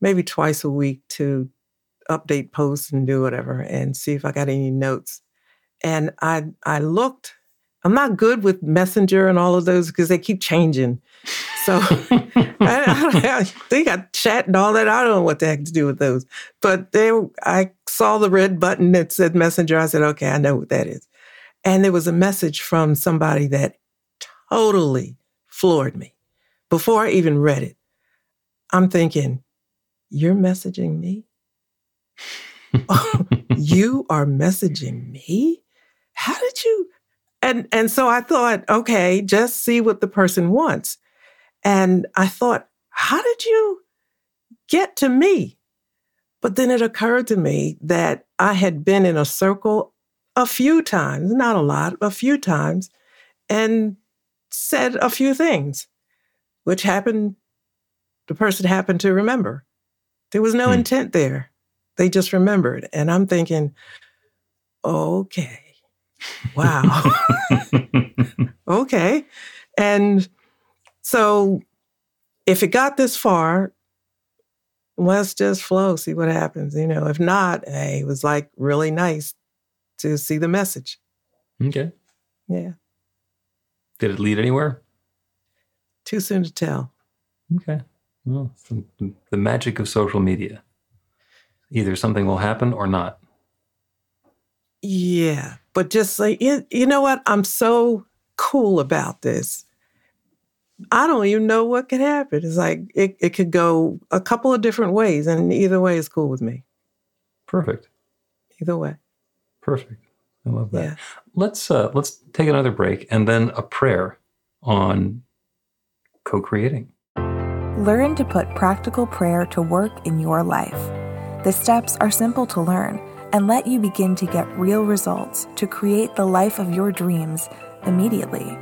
maybe 0.00 0.22
twice 0.22 0.64
a 0.64 0.70
week 0.70 1.02
to 1.08 1.48
update 2.10 2.52
posts 2.52 2.92
and 2.92 3.06
do 3.06 3.22
whatever 3.22 3.60
and 3.60 3.96
see 3.96 4.12
if 4.12 4.24
I 4.24 4.32
got 4.32 4.48
any 4.48 4.70
notes. 4.70 5.22
And 5.82 6.12
I 6.20 6.46
I 6.64 6.78
looked 6.78 7.34
I'm 7.84 7.94
not 7.94 8.16
good 8.16 8.42
with 8.42 8.62
Messenger 8.62 9.28
and 9.28 9.38
all 9.38 9.54
of 9.54 9.66
those 9.66 9.88
because 9.88 10.08
they 10.08 10.18
keep 10.18 10.40
changing. 10.40 11.02
So 11.66 11.80
I, 11.82 12.50
I, 12.60 13.52
they 13.68 13.84
got 13.84 14.12
chat 14.14 14.46
and 14.46 14.56
all 14.56 14.72
that. 14.72 14.88
I 14.88 15.02
don't 15.02 15.10
know 15.10 15.22
what 15.22 15.38
the 15.38 15.46
heck 15.46 15.64
to 15.64 15.72
do 15.72 15.84
with 15.84 15.98
those. 15.98 16.24
But 16.62 16.92
they, 16.92 17.10
I 17.42 17.72
saw 17.86 18.16
the 18.16 18.30
red 18.30 18.58
button 18.58 18.92
that 18.92 19.12
said 19.12 19.34
Messenger. 19.34 19.78
I 19.78 19.86
said, 19.86 20.02
okay, 20.02 20.30
I 20.30 20.38
know 20.38 20.56
what 20.56 20.70
that 20.70 20.86
is. 20.86 21.06
And 21.64 21.84
there 21.84 21.92
was 21.92 22.06
a 22.06 22.12
message 22.12 22.60
from 22.60 22.94
somebody 22.94 23.46
that 23.48 23.78
totally 24.50 25.16
floored 25.46 25.96
me 25.96 26.14
before 26.68 27.06
I 27.06 27.10
even 27.10 27.38
read 27.38 27.62
it. 27.62 27.76
I'm 28.72 28.88
thinking, 28.88 29.42
you're 30.10 30.34
messaging 30.34 30.98
me? 30.98 31.24
you 33.56 34.04
are 34.10 34.26
messaging 34.26 35.10
me? 35.10 35.62
How 36.12 36.38
did 36.38 36.64
you? 36.64 36.88
And 37.40 37.68
and 37.72 37.90
so 37.90 38.08
I 38.08 38.20
thought, 38.20 38.64
okay, 38.68 39.22
just 39.22 39.64
see 39.64 39.80
what 39.80 40.00
the 40.00 40.08
person 40.08 40.50
wants. 40.50 40.98
And 41.62 42.06
I 42.16 42.26
thought, 42.26 42.68
how 42.90 43.22
did 43.22 43.44
you 43.44 43.80
get 44.68 44.96
to 44.96 45.08
me? 45.08 45.58
But 46.42 46.56
then 46.56 46.70
it 46.70 46.82
occurred 46.82 47.26
to 47.28 47.36
me 47.36 47.78
that 47.80 48.26
I 48.38 48.52
had 48.52 48.84
been 48.84 49.06
in 49.06 49.16
a 49.16 49.24
circle 49.24 49.93
a 50.36 50.46
few 50.46 50.82
times, 50.82 51.32
not 51.32 51.56
a 51.56 51.60
lot, 51.60 51.94
a 52.00 52.10
few 52.10 52.38
times, 52.38 52.90
and 53.48 53.96
said 54.50 54.96
a 54.96 55.10
few 55.10 55.34
things, 55.34 55.86
which 56.64 56.82
happened, 56.82 57.36
the 58.28 58.34
person 58.34 58.66
happened 58.66 59.00
to 59.00 59.12
remember. 59.12 59.64
There 60.32 60.42
was 60.42 60.54
no 60.54 60.68
Hmm. 60.68 60.74
intent 60.74 61.12
there. 61.12 61.50
They 61.96 62.08
just 62.08 62.32
remembered. 62.32 62.88
And 62.92 63.10
I'm 63.10 63.26
thinking, 63.26 63.74
okay, 64.84 65.60
wow. 66.54 67.02
okay. 68.68 69.24
And 69.78 70.28
so 71.02 71.60
if 72.46 72.62
it 72.62 72.68
got 72.68 72.96
this 72.96 73.16
far, 73.16 73.72
let's 74.96 75.34
just 75.34 75.62
flow, 75.62 75.96
see 75.96 76.14
what 76.14 76.28
happens. 76.28 76.74
You 76.74 76.86
know, 76.86 77.06
if 77.08 77.18
not, 77.20 77.66
hey, 77.68 78.00
it 78.00 78.06
was 78.06 78.24
like 78.24 78.50
really 78.56 78.90
nice 78.90 79.34
to 79.98 80.18
see 80.18 80.38
the 80.38 80.48
message. 80.48 80.98
okay. 81.62 81.92
Yeah. 82.48 82.72
Did 83.98 84.10
it 84.10 84.18
lead 84.18 84.38
anywhere? 84.38 84.82
Too 86.04 86.20
soon 86.20 86.42
to 86.44 86.52
tell. 86.52 86.92
Okay. 87.56 87.80
Well, 88.24 88.52
the, 88.68 89.12
the 89.30 89.36
magic 89.36 89.78
of 89.78 89.88
social 89.88 90.20
media. 90.20 90.62
Either 91.70 91.96
something 91.96 92.26
will 92.26 92.38
happen 92.38 92.72
or 92.72 92.86
not. 92.86 93.18
Yeah. 94.82 95.56
But 95.72 95.90
just 95.90 96.18
like, 96.18 96.40
you, 96.40 96.66
you 96.70 96.86
know 96.86 97.00
what? 97.00 97.22
I'm 97.26 97.44
so 97.44 98.06
cool 98.36 98.80
about 98.80 99.22
this. 99.22 99.64
I 100.90 101.06
don't 101.06 101.26
even 101.26 101.46
know 101.46 101.64
what 101.64 101.88
could 101.88 102.00
happen. 102.00 102.44
It's 102.44 102.56
like 102.56 102.82
it, 102.94 103.16
it 103.20 103.30
could 103.30 103.50
go 103.50 104.00
a 104.10 104.20
couple 104.20 104.52
of 104.52 104.60
different 104.60 104.92
ways, 104.92 105.26
and 105.26 105.52
either 105.52 105.80
way 105.80 105.96
is 105.96 106.08
cool 106.08 106.28
with 106.28 106.42
me. 106.42 106.64
Perfect. 107.46 107.88
Either 108.60 108.76
way. 108.76 108.96
Perfect. 109.64 110.04
I 110.46 110.50
love 110.50 110.70
that. 110.72 110.84
Yeah. 110.84 110.94
Let's 111.34 111.70
uh, 111.70 111.90
let's 111.94 112.20
take 112.34 112.48
another 112.48 112.70
break 112.70 113.06
and 113.10 113.26
then 113.26 113.50
a 113.56 113.62
prayer 113.62 114.18
on 114.62 115.22
co-creating. 116.24 116.92
Learn 117.78 118.14
to 118.16 118.24
put 118.24 118.54
practical 118.54 119.06
prayer 119.06 119.46
to 119.46 119.62
work 119.62 120.06
in 120.06 120.20
your 120.20 120.42
life. 120.42 120.90
The 121.44 121.50
steps 121.52 121.96
are 121.96 122.10
simple 122.10 122.46
to 122.46 122.60
learn 122.60 123.00
and 123.32 123.46
let 123.46 123.66
you 123.66 123.80
begin 123.80 124.14
to 124.16 124.26
get 124.26 124.46
real 124.58 124.84
results 124.84 125.48
to 125.56 125.66
create 125.66 126.14
the 126.14 126.26
life 126.26 126.58
of 126.58 126.72
your 126.72 126.92
dreams 126.92 127.48
immediately. 127.86 128.58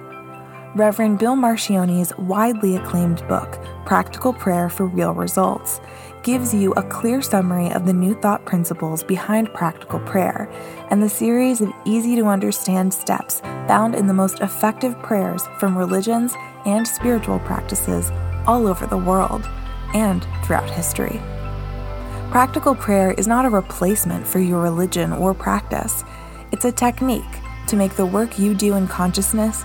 Reverend 0.74 1.18
Bill 1.18 1.36
Marcioni's 1.36 2.16
widely 2.16 2.76
acclaimed 2.76 3.28
book, 3.28 3.58
Practical 3.84 4.32
Prayer 4.32 4.70
for 4.70 4.86
Real 4.86 5.12
Results, 5.12 5.82
gives 6.22 6.54
you 6.54 6.72
a 6.72 6.82
clear 6.82 7.20
summary 7.20 7.70
of 7.72 7.84
the 7.84 7.92
new 7.92 8.14
thought 8.14 8.46
principles 8.46 9.02
behind 9.02 9.52
practical 9.52 10.00
prayer 10.00 10.50
and 10.88 11.02
the 11.02 11.10
series 11.10 11.60
of 11.60 11.70
easy 11.84 12.16
to 12.16 12.24
understand 12.24 12.94
steps 12.94 13.40
found 13.68 13.94
in 13.94 14.06
the 14.06 14.14
most 14.14 14.40
effective 14.40 14.98
prayers 15.02 15.46
from 15.58 15.76
religions 15.76 16.34
and 16.64 16.88
spiritual 16.88 17.38
practices 17.40 18.10
all 18.46 18.66
over 18.66 18.86
the 18.86 18.96
world 18.96 19.46
and 19.92 20.26
throughout 20.42 20.70
history. 20.70 21.20
Practical 22.30 22.74
prayer 22.74 23.12
is 23.18 23.28
not 23.28 23.44
a 23.44 23.50
replacement 23.50 24.26
for 24.26 24.38
your 24.38 24.62
religion 24.62 25.12
or 25.12 25.34
practice, 25.34 26.02
it's 26.50 26.64
a 26.64 26.72
technique 26.72 27.40
to 27.66 27.76
make 27.76 27.94
the 27.94 28.06
work 28.06 28.38
you 28.38 28.54
do 28.54 28.74
in 28.74 28.88
consciousness 28.88 29.64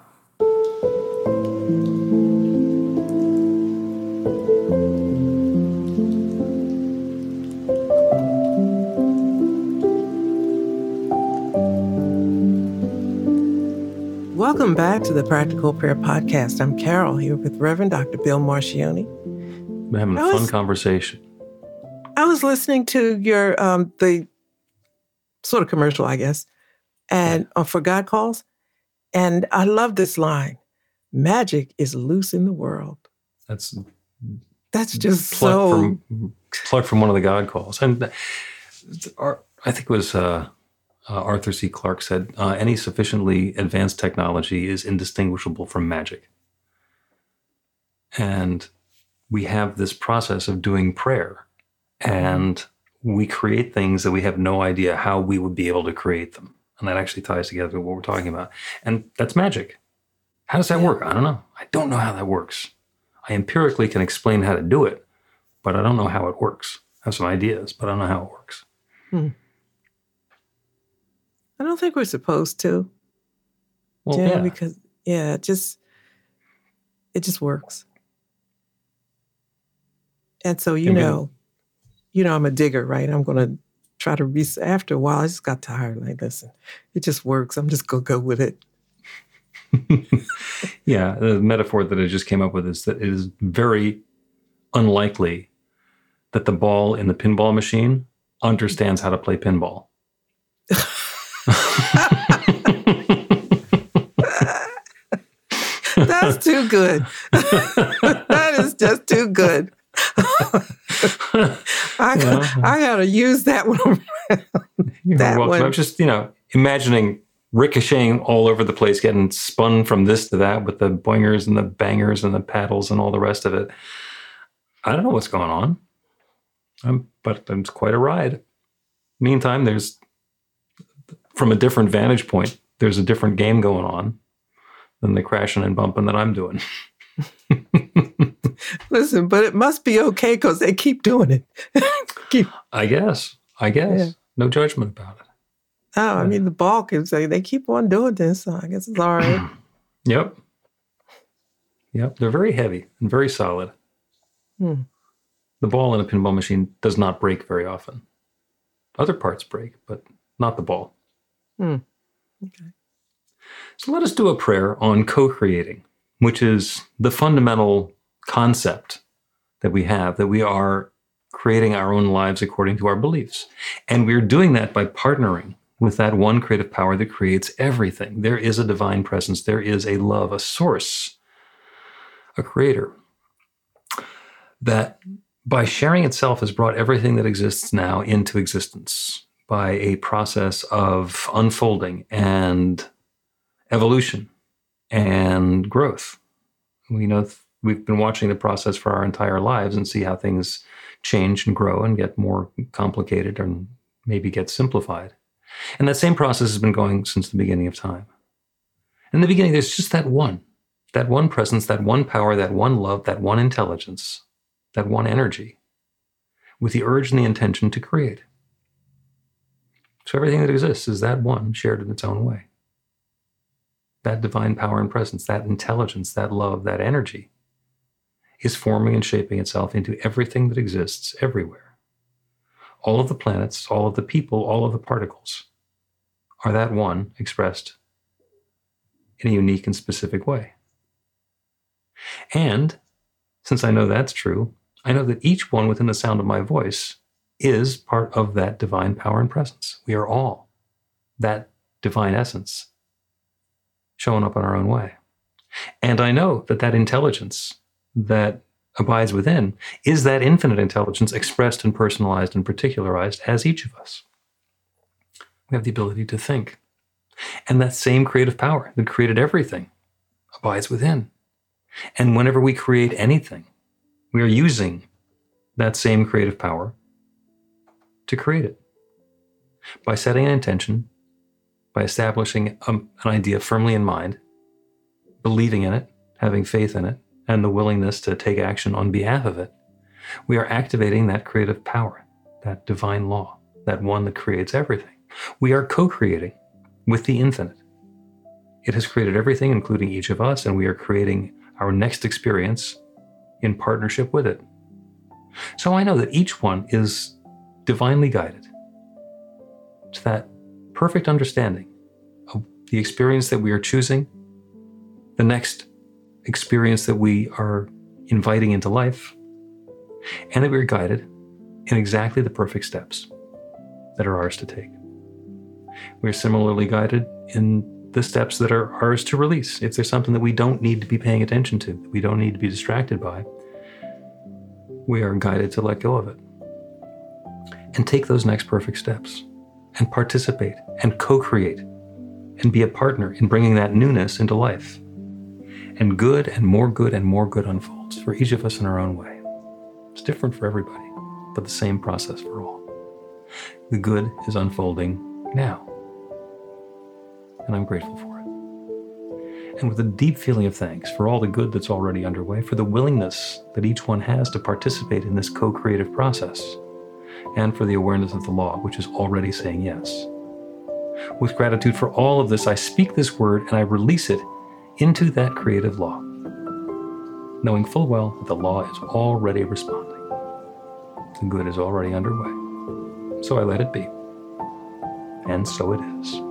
Welcome 14.53 14.75
back 14.75 15.03
to 15.03 15.13
the 15.13 15.23
Practical 15.23 15.73
Prayer 15.73 15.95
Podcast. 15.95 16.59
I'm 16.59 16.77
Carol 16.77 17.15
here 17.15 17.37
with 17.37 17.55
Reverend 17.55 17.91
Dr. 17.91 18.17
Bill 18.17 18.37
Marcioni. 18.37 19.05
We're 19.89 19.99
having 19.99 20.17
a 20.17 20.25
I 20.25 20.31
fun 20.33 20.45
conversation. 20.47 21.21
I 22.17 22.25
was 22.25 22.43
listening 22.43 22.85
to 22.87 23.17
your 23.19 23.57
um 23.63 23.93
the 23.99 24.27
sort 25.43 25.63
of 25.63 25.69
commercial, 25.69 26.03
I 26.03 26.17
guess, 26.17 26.45
and 27.09 27.47
uh, 27.55 27.63
for 27.63 27.79
God 27.79 28.07
calls, 28.07 28.43
and 29.13 29.45
I 29.53 29.63
love 29.63 29.95
this 29.95 30.17
line: 30.17 30.57
"Magic 31.13 31.73
is 31.77 31.95
loose 31.95 32.33
in 32.33 32.43
the 32.43 32.51
world." 32.51 32.97
That's 33.47 33.73
That's 34.73 34.97
just 34.97 35.31
plucked 35.31 35.53
so. 35.53 35.69
from 36.09 36.33
plucked 36.65 36.87
from 36.89 36.99
one 36.99 37.09
of 37.09 37.15
the 37.15 37.21
God 37.21 37.47
calls, 37.47 37.81
and 37.81 38.11
Ar- 39.17 39.43
I 39.63 39.71
think 39.71 39.85
it 39.85 39.89
was 39.89 40.13
uh, 40.13 40.49
uh, 41.09 41.21
Arthur 41.21 41.51
C. 41.51 41.69
Clarke 41.69 42.01
said 42.01 42.33
uh, 42.37 42.49
any 42.59 42.75
sufficiently 42.75 43.55
advanced 43.55 43.99
technology 43.99 44.67
is 44.69 44.85
indistinguishable 44.85 45.65
from 45.65 45.87
magic, 45.87 46.29
and 48.17 48.67
we 49.29 49.45
have 49.45 49.77
this 49.77 49.93
process 49.93 50.47
of 50.47 50.61
doing 50.61 50.93
prayer, 50.93 51.45
and 51.99 52.65
we 53.03 53.25
create 53.25 53.73
things 53.73 54.03
that 54.03 54.11
we 54.11 54.21
have 54.21 54.37
no 54.37 54.61
idea 54.61 54.95
how 54.95 55.19
we 55.19 55.37
would 55.39 55.55
be 55.55 55.67
able 55.69 55.83
to 55.85 55.93
create 55.93 56.33
them, 56.33 56.55
and 56.79 56.87
that 56.87 56.97
actually 56.97 57.23
ties 57.23 57.49
together 57.49 57.79
with 57.79 57.85
what 57.87 57.95
we're 57.95 58.01
talking 58.01 58.27
about, 58.27 58.51
and 58.83 59.09
that's 59.17 59.35
magic. 59.35 59.77
How 60.47 60.57
does 60.59 60.67
that 60.67 60.79
Yeah. 60.79 60.85
work? 60.87 61.01
I 61.01 61.13
don't 61.13 61.23
know. 61.23 61.43
I 61.57 61.65
don't 61.71 61.89
know 61.89 61.97
how 61.97 62.11
that 62.13 62.27
works. 62.27 62.71
I 63.29 63.33
empirically 63.33 63.87
can 63.87 64.01
explain 64.01 64.41
how 64.43 64.55
to 64.55 64.61
do 64.61 64.85
it, 64.85 65.05
but 65.63 65.75
I 65.75 65.81
don't 65.81 65.95
know 65.95 66.07
how 66.07 66.27
it 66.27 66.41
works. 66.41 66.79
I 67.03 67.07
have 67.07 67.15
some 67.15 67.25
ideas, 67.27 67.71
but 67.73 67.87
I 67.87 67.91
don't 67.93 67.99
know 67.99 68.07
how 68.07 68.23
it 68.23 68.31
works. 68.31 68.65
I 71.61 71.63
don't 71.63 71.79
think 71.79 71.95
we're 71.95 72.05
supposed 72.05 72.59
to. 72.61 72.89
Well, 74.03 74.17
yeah, 74.17 74.29
yeah, 74.29 74.39
because 74.39 74.79
yeah, 75.05 75.33
it 75.35 75.43
just 75.43 75.77
it 77.13 77.19
just 77.19 77.39
works. 77.39 77.85
And 80.43 80.59
so 80.59 80.73
you 80.73 80.91
know, 80.91 81.29
you 82.13 82.23
know, 82.23 82.35
I'm 82.35 82.47
a 82.47 82.51
digger, 82.51 82.83
right? 82.83 83.07
I'm 83.07 83.21
gonna 83.21 83.57
try 83.99 84.15
to 84.15 84.25
re 84.25 84.43
after 84.59 84.95
a 84.95 84.97
while. 84.97 85.19
I 85.19 85.27
just 85.27 85.43
got 85.43 85.61
tired. 85.61 86.03
Like, 86.03 86.19
listen, 86.19 86.51
it 86.95 87.03
just 87.03 87.25
works. 87.25 87.57
I'm 87.57 87.69
just 87.69 87.85
gonna 87.85 88.01
go 88.01 88.17
with 88.17 88.41
it. 88.41 88.57
yeah. 90.85 91.13
The 91.19 91.39
metaphor 91.39 91.83
that 91.83 91.99
I 91.99 92.07
just 92.07 92.25
came 92.25 92.41
up 92.41 92.55
with 92.55 92.65
is 92.65 92.85
that 92.85 92.97
it 92.97 93.07
is 93.07 93.29
very 93.39 94.01
unlikely 94.73 95.51
that 96.31 96.45
the 96.45 96.53
ball 96.53 96.95
in 96.95 97.05
the 97.05 97.13
pinball 97.13 97.53
machine 97.53 98.07
understands 98.41 98.99
how 99.01 99.11
to 99.11 99.17
play 99.19 99.37
pinball. 99.37 99.89
That's 106.33 106.45
too 106.45 106.67
good. 106.69 107.05
that 107.31 108.55
is 108.59 108.73
just 108.75 109.07
too 109.07 109.27
good. 109.29 109.71
I, 111.33 112.15
Well. 112.17 112.49
I 112.63 112.79
gotta 112.79 113.05
use 113.05 113.43
that 113.43 113.67
one. 113.67 113.77
You're 115.03 115.17
That 115.17 115.37
welcome. 115.37 115.49
one. 115.49 115.61
I'm 115.63 115.71
just, 115.71 115.99
you 115.99 116.05
know, 116.05 116.31
imagining 116.51 117.19
ricocheting 117.51 118.19
all 118.21 118.47
over 118.47 118.63
the 118.63 118.73
place, 118.73 118.99
getting 118.99 119.29
spun 119.31 119.83
from 119.83 120.05
this 120.05 120.29
to 120.29 120.37
that 120.37 120.63
with 120.63 120.79
the 120.79 120.89
boingers 120.89 121.47
and 121.47 121.57
the 121.57 121.63
bangers 121.63 122.23
and 122.23 122.33
the 122.33 122.39
paddles 122.39 122.89
and 122.91 122.99
all 123.01 123.11
the 123.11 123.19
rest 123.19 123.45
of 123.45 123.53
it. 123.53 123.69
I 124.83 124.93
don't 124.93 125.03
know 125.03 125.09
what's 125.09 125.27
going 125.27 125.49
on, 125.49 125.77
um, 126.83 127.07
but 127.23 127.43
it's 127.49 127.69
quite 127.69 127.93
a 127.93 127.97
ride. 127.97 128.41
Meantime, 129.19 129.65
there's, 129.65 129.99
from 131.35 131.51
a 131.51 131.55
different 131.55 131.89
vantage 131.89 132.27
point, 132.27 132.57
there's 132.79 132.97
a 132.97 133.03
different 133.03 133.35
game 133.35 133.61
going 133.61 133.85
on 133.85 134.17
than 135.01 135.15
the 135.15 135.23
crashing 135.23 135.63
and 135.63 135.75
bumping 135.75 136.05
that 136.05 136.15
I'm 136.15 136.33
doing. 136.33 136.61
Listen, 138.89 139.27
but 139.27 139.43
it 139.43 139.53
must 139.53 139.83
be 139.83 139.99
okay 139.99 140.35
because 140.35 140.59
they 140.59 140.73
keep 140.73 141.03
doing 141.03 141.31
it. 141.31 141.45
keep 142.29 142.47
I 142.71 142.85
guess. 142.85 143.35
I 143.59 143.69
guess. 143.69 143.99
Yeah. 143.99 144.11
No 144.37 144.49
judgment 144.49 144.91
about 144.91 145.19
it. 145.19 145.25
Oh, 145.97 146.17
I 146.17 146.25
mean, 146.25 146.45
the 146.45 146.51
ball 146.51 146.83
can 146.83 147.05
say 147.05 147.25
they 147.25 147.41
keep 147.41 147.67
on 147.69 147.89
doing 147.89 148.15
this. 148.15 148.43
So 148.43 148.57
I 148.61 148.67
guess 148.67 148.87
it's 148.87 148.99
all 148.99 149.17
right. 149.17 149.49
Yep. 150.05 150.35
Yep. 151.93 152.17
They're 152.17 152.31
very 152.31 152.53
heavy 152.53 152.87
and 152.99 153.07
very 153.07 153.29
solid. 153.29 153.71
Hmm. 154.57 154.81
The 155.59 155.67
ball 155.67 155.93
in 155.93 156.01
a 156.01 156.05
pinball 156.05 156.33
machine 156.33 156.73
does 156.81 156.97
not 156.97 157.19
break 157.19 157.47
very 157.47 157.67
often. 157.67 158.01
Other 158.97 159.13
parts 159.13 159.43
break, 159.43 159.73
but 159.85 160.03
not 160.39 160.55
the 160.55 160.63
ball. 160.63 160.95
Hmm. 161.59 161.77
Okay. 162.43 162.71
So 163.81 163.91
let 163.91 164.03
us 164.03 164.11
do 164.11 164.27
a 164.27 164.35
prayer 164.35 164.77
on 164.83 165.07
co 165.07 165.27
creating, 165.27 165.83
which 166.19 166.43
is 166.43 166.83
the 166.99 167.09
fundamental 167.09 167.91
concept 168.27 169.01
that 169.61 169.71
we 169.71 169.85
have 169.85 170.17
that 170.17 170.27
we 170.27 170.43
are 170.43 170.91
creating 171.33 171.73
our 171.73 171.91
own 171.91 172.09
lives 172.09 172.43
according 172.43 172.77
to 172.77 172.85
our 172.85 172.95
beliefs. 172.95 173.47
And 173.87 174.05
we're 174.05 174.21
doing 174.21 174.53
that 174.53 174.71
by 174.71 174.85
partnering 174.85 175.55
with 175.79 175.97
that 175.97 176.13
one 176.13 176.41
creative 176.41 176.71
power 176.71 176.95
that 176.95 177.07
creates 177.07 177.49
everything. 177.57 178.21
There 178.21 178.37
is 178.37 178.59
a 178.59 178.63
divine 178.63 179.03
presence, 179.03 179.41
there 179.41 179.59
is 179.59 179.87
a 179.87 179.97
love, 179.97 180.31
a 180.31 180.37
source, 180.37 181.17
a 182.37 182.43
creator 182.43 182.93
that 184.61 184.99
by 185.43 185.65
sharing 185.65 186.03
itself 186.03 186.41
has 186.41 186.51
brought 186.51 186.77
everything 186.77 187.15
that 187.15 187.25
exists 187.25 187.73
now 187.73 188.01
into 188.01 188.37
existence 188.37 189.25
by 189.47 189.71
a 189.71 189.95
process 189.95 190.61
of 190.65 191.27
unfolding 191.33 192.05
and 192.11 192.90
evolution 193.71 194.29
and 194.89 195.69
growth. 195.69 196.19
We 196.89 197.07
know 197.07 197.27
we've 197.63 197.85
been 197.85 197.97
watching 197.97 198.29
the 198.29 198.35
process 198.35 198.75
for 198.75 198.91
our 198.91 199.05
entire 199.05 199.39
lives 199.39 199.75
and 199.75 199.87
see 199.87 200.03
how 200.03 200.15
things 200.15 200.63
change 201.03 201.47
and 201.47 201.55
grow 201.55 201.83
and 201.83 201.97
get 201.97 202.17
more 202.17 202.51
complicated 202.71 203.39
and 203.39 203.67
maybe 204.05 204.29
get 204.29 204.49
simplified. 204.49 205.13
And 205.79 205.87
that 205.87 205.97
same 205.97 206.15
process 206.15 206.49
has 206.49 206.57
been 206.59 206.71
going 206.71 207.05
since 207.05 207.29
the 207.29 207.37
beginning 207.37 207.67
of 207.67 207.75
time. 207.75 208.05
In 209.13 209.21
the 209.21 209.27
beginning, 209.27 209.51
there's 209.51 209.75
just 209.75 209.91
that 209.91 210.07
one, 210.07 210.41
that 210.93 211.09
one 211.09 211.27
presence, 211.27 211.65
that 211.65 211.83
one 211.83 212.05
power, 212.05 212.35
that 212.35 212.53
one 212.53 212.77
love, 212.77 213.03
that 213.05 213.21
one 213.21 213.39
intelligence, 213.39 214.23
that 214.73 214.87
one 214.87 215.07
energy, 215.07 215.57
with 216.59 216.73
the 216.73 216.83
urge 216.83 217.11
and 217.11 217.19
the 217.19 217.25
intention 217.25 217.69
to 217.71 217.79
create. 217.79 218.23
So 220.05 220.17
everything 220.17 220.41
that 220.41 220.49
exists 220.49 220.87
is 220.87 221.01
that 221.01 221.21
one 221.21 221.53
shared 221.53 221.81
in 221.81 221.91
its 221.91 222.03
own 222.03 222.23
way. 222.25 222.45
That 224.03 224.21
divine 224.21 224.55
power 224.55 224.79
and 224.79 224.89
presence, 224.89 225.25
that 225.25 225.45
intelligence, 225.45 226.13
that 226.13 226.31
love, 226.31 226.63
that 226.63 226.81
energy 226.81 227.31
is 228.41 228.55
forming 228.55 228.95
and 228.95 229.05
shaping 229.05 229.39
itself 229.39 229.75
into 229.75 229.97
everything 230.03 230.49
that 230.49 230.57
exists 230.57 231.15
everywhere. 231.21 231.77
All 232.81 232.99
of 232.99 233.07
the 233.07 233.15
planets, 233.15 233.67
all 233.69 233.85
of 233.85 233.95
the 233.95 234.01
people, 234.01 234.43
all 234.43 234.65
of 234.65 234.71
the 234.71 234.79
particles 234.79 235.43
are 236.43 236.51
that 236.51 236.73
one 236.73 237.11
expressed 237.19 237.77
in 239.19 239.29
a 239.29 239.33
unique 239.33 239.67
and 239.67 239.75
specific 239.75 240.25
way. 240.25 240.53
And 242.33 242.79
since 243.43 243.63
I 243.63 243.69
know 243.69 243.85
that's 243.85 244.13
true, 244.13 244.55
I 244.83 244.93
know 244.93 245.03
that 245.05 245.23
each 245.23 245.51
one 245.51 245.67
within 245.67 245.85
the 245.85 245.93
sound 245.93 246.19
of 246.19 246.25
my 246.25 246.41
voice 246.41 246.95
is 247.39 247.77
part 247.77 248.15
of 248.15 248.33
that 248.33 248.57
divine 248.57 248.95
power 248.95 249.19
and 249.19 249.29
presence. 249.29 249.81
We 249.85 249.93
are 249.93 250.07
all 250.07 250.49
that 251.19 251.49
divine 251.81 252.15
essence 252.15 252.67
showing 254.01 254.23
up 254.23 254.35
in 254.35 254.41
our 254.41 254.55
own 254.55 254.67
way. 254.67 254.95
And 255.79 256.01
I 256.01 256.11
know 256.11 256.43
that 256.47 256.57
that 256.57 256.73
intelligence 256.73 257.53
that 257.93 258.41
abides 258.79 259.13
within 259.13 259.53
is 259.85 260.03
that 260.05 260.23
infinite 260.23 260.57
intelligence 260.57 261.11
expressed 261.11 261.63
and 261.63 261.75
personalized 261.75 262.35
and 262.35 262.43
particularized 262.43 263.21
as 263.27 263.45
each 263.45 263.63
of 263.63 263.75
us. 263.75 264.01
We 265.51 265.55
have 265.55 265.65
the 265.65 265.69
ability 265.69 266.05
to 266.05 266.17
think. 266.17 266.57
And 267.47 267.61
that 267.61 267.75
same 267.75 268.03
creative 268.03 268.39
power 268.39 268.73
that 268.75 268.87
created 268.87 269.19
everything 269.19 269.69
abides 270.35 270.67
within. 270.67 271.11
And 271.95 272.15
whenever 272.15 272.41
we 272.41 272.53
create 272.53 272.95
anything, 272.97 273.45
we 274.13 274.23
are 274.23 274.37
using 274.45 274.87
that 275.57 275.75
same 275.75 276.07
creative 276.07 276.39
power 276.39 276.73
to 278.07 278.17
create 278.17 278.45
it 278.45 278.59
by 279.85 279.93
setting 279.93 280.25
an 280.25 280.31
intention, 280.31 280.89
by 281.73 281.83
establishing 281.83 282.57
a, 282.67 282.71
an 282.73 282.89
idea 283.05 283.39
firmly 283.39 283.73
in 283.73 283.83
mind, 283.83 284.19
believing 285.23 285.63
in 285.63 285.73
it, 285.73 285.89
having 286.17 286.43
faith 286.43 286.75
in 286.75 286.85
it, 286.85 286.97
and 287.27 287.43
the 287.43 287.49
willingness 287.49 288.01
to 288.01 288.15
take 288.15 288.37
action 288.37 288.75
on 288.75 288.91
behalf 288.91 289.25
of 289.25 289.39
it. 289.39 289.51
We 290.27 290.37
are 290.37 290.45
activating 290.47 291.07
that 291.07 291.25
creative 291.25 291.63
power, 291.63 292.05
that 292.43 292.65
divine 292.65 293.07
law, 293.07 293.37
that 293.65 293.81
one 293.81 294.05
that 294.05 294.15
creates 294.15 294.53
everything. 294.53 294.95
We 295.39 295.53
are 295.53 295.65
co 295.65 295.87
creating 295.87 296.33
with 296.87 297.05
the 297.05 297.19
infinite. 297.19 297.57
It 298.63 298.73
has 298.73 298.87
created 298.87 299.15
everything, 299.15 299.51
including 299.51 299.89
each 299.89 300.09
of 300.09 300.21
us, 300.21 300.45
and 300.45 300.55
we 300.55 300.65
are 300.65 300.73
creating 300.73 301.33
our 301.59 301.71
next 301.71 302.05
experience 302.05 302.77
in 303.41 303.55
partnership 303.55 304.13
with 304.13 304.27
it. 304.27 304.41
So 305.57 305.73
I 305.73 305.83
know 305.83 305.97
that 305.97 306.13
each 306.13 306.41
one 306.41 306.65
is 306.69 307.17
divinely 307.63 308.09
guided 308.09 308.45
to 309.93 310.03
that 310.03 310.27
perfect 310.81 311.07
understanding 311.07 311.67
of 312.33 312.43
the 312.71 312.79
experience 312.79 313.29
that 313.29 313.37
we 313.37 313.51
are 313.51 313.59
choosing 313.59 314.07
the 315.17 315.23
next 315.23 315.67
experience 316.25 316.87
that 316.87 316.95
we 316.95 317.29
are 317.37 317.69
inviting 318.07 318.49
into 318.49 318.67
life, 318.67 319.15
and 320.31 320.43
that 320.43 320.49
we're 320.49 320.63
guided 320.63 321.01
in 321.67 321.77
exactly 321.77 322.23
the 322.23 322.31
perfect 322.31 322.65
steps 322.65 323.11
that 323.95 324.07
are 324.07 324.17
ours 324.17 324.35
to 324.35 324.43
take. 324.47 324.71
We're 326.01 326.13
similarly 326.13 326.65
guided 326.65 327.05
in 327.35 327.63
the 327.91 328.01
steps 328.01 328.39
that 328.39 328.51
are 328.51 328.73
ours 328.73 329.03
to 329.03 329.17
release. 329.17 329.61
If 329.61 329.75
there's 329.75 329.87
something 329.87 330.15
that 330.15 330.19
we 330.19 330.31
don't 330.31 330.63
need 330.63 330.81
to 330.81 330.87
be 330.87 330.97
paying 330.97 331.21
attention 331.21 331.59
to, 331.59 331.73
we 331.91 332.01
don't 332.01 332.17
need 332.17 332.33
to 332.33 332.39
be 332.39 332.49
distracted 332.49 332.99
by, 332.99 333.23
we 334.87 335.03
are 335.03 335.13
guided 335.13 335.51
to 335.51 335.61
let 335.61 335.79
go 335.79 335.95
of 335.95 336.07
it. 336.07 336.17
And 337.75 337.85
take 337.85 338.07
those 338.07 338.25
next 338.25 338.47
perfect 338.47 338.79
steps 338.79 339.25
and 339.75 339.91
participate 339.91 340.55
and 340.83 340.97
co 340.97 341.19
create 341.19 341.59
and 341.59 342.51
be 342.51 342.61
a 342.63 342.67
partner 342.67 343.13
in 343.13 343.27
bringing 343.27 343.55
that 343.55 343.73
newness 343.73 344.19
into 344.19 344.35
life. 344.35 344.77
And 345.77 345.97
good 345.97 346.27
and 346.27 346.45
more 346.45 346.69
good 346.69 346.93
and 346.93 347.05
more 347.05 347.27
good 347.27 347.45
unfolds 347.45 348.01
for 348.01 348.13
each 348.13 348.31
of 348.31 348.45
us 348.45 348.59
in 348.59 348.65
our 348.65 348.79
own 348.79 348.97
way. 348.97 349.21
It's 349.93 350.01
different 350.01 350.35
for 350.35 350.45
everybody, 350.45 350.89
but 351.35 351.43
the 351.43 351.49
same 351.49 351.79
process 351.79 352.21
for 352.21 352.41
all. 352.41 352.61
The 353.71 353.77
good 353.77 354.11
is 354.27 354.35
unfolding 354.35 355.33
now. 355.33 355.67
And 357.47 357.55
I'm 357.55 357.65
grateful 357.65 357.97
for 357.97 358.19
it. 358.19 359.61
And 359.61 359.69
with 359.69 359.79
a 359.79 359.83
deep 359.83 360.17
feeling 360.17 360.45
of 360.45 360.55
thanks 360.55 360.91
for 360.91 361.07
all 361.07 361.19
the 361.19 361.27
good 361.27 361.51
that's 361.51 361.69
already 361.69 362.05
underway, 362.05 362.41
for 362.41 362.55
the 362.55 362.63
willingness 362.63 363.41
that 363.53 363.65
each 363.65 363.87
one 363.87 364.01
has 364.01 364.29
to 364.31 364.39
participate 364.39 365.03
in 365.03 365.15
this 365.15 365.29
co 365.29 365.51
creative 365.51 365.91
process, 365.93 366.41
and 367.37 367.55
for 367.55 367.65
the 367.65 367.73
awareness 367.73 368.13
of 368.13 368.23
the 368.23 368.31
law, 368.31 368.57
which 368.57 368.77
is 368.77 368.87
already 368.87 369.31
saying 369.31 369.61
yes. 369.61 370.05
With 371.19 371.35
gratitude 371.35 371.75
for 371.75 371.91
all 371.91 372.19
of 372.19 372.29
this, 372.29 372.47
I 372.47 372.55
speak 372.55 372.95
this 372.95 373.17
word 373.17 373.43
and 373.43 373.53
I 373.53 373.61
release 373.61 374.09
it 374.09 374.19
into 374.77 375.11
that 375.11 375.35
creative 375.35 375.79
law, 375.79 375.99
knowing 377.43 377.65
full 377.65 377.87
well 377.87 378.11
that 378.19 378.27
the 378.27 378.35
law 378.35 378.69
is 378.69 378.77
already 378.83 379.43
responding. 379.43 379.97
The 381.19 381.27
good 381.27 381.47
is 381.47 381.57
already 381.57 381.93
underway. 381.93 383.23
So 383.23 383.37
I 383.37 383.43
let 383.43 383.61
it 383.61 383.71
be. 383.71 383.87
And 385.31 385.47
so 385.47 385.73
it 385.73 385.81
is. 385.99 386.30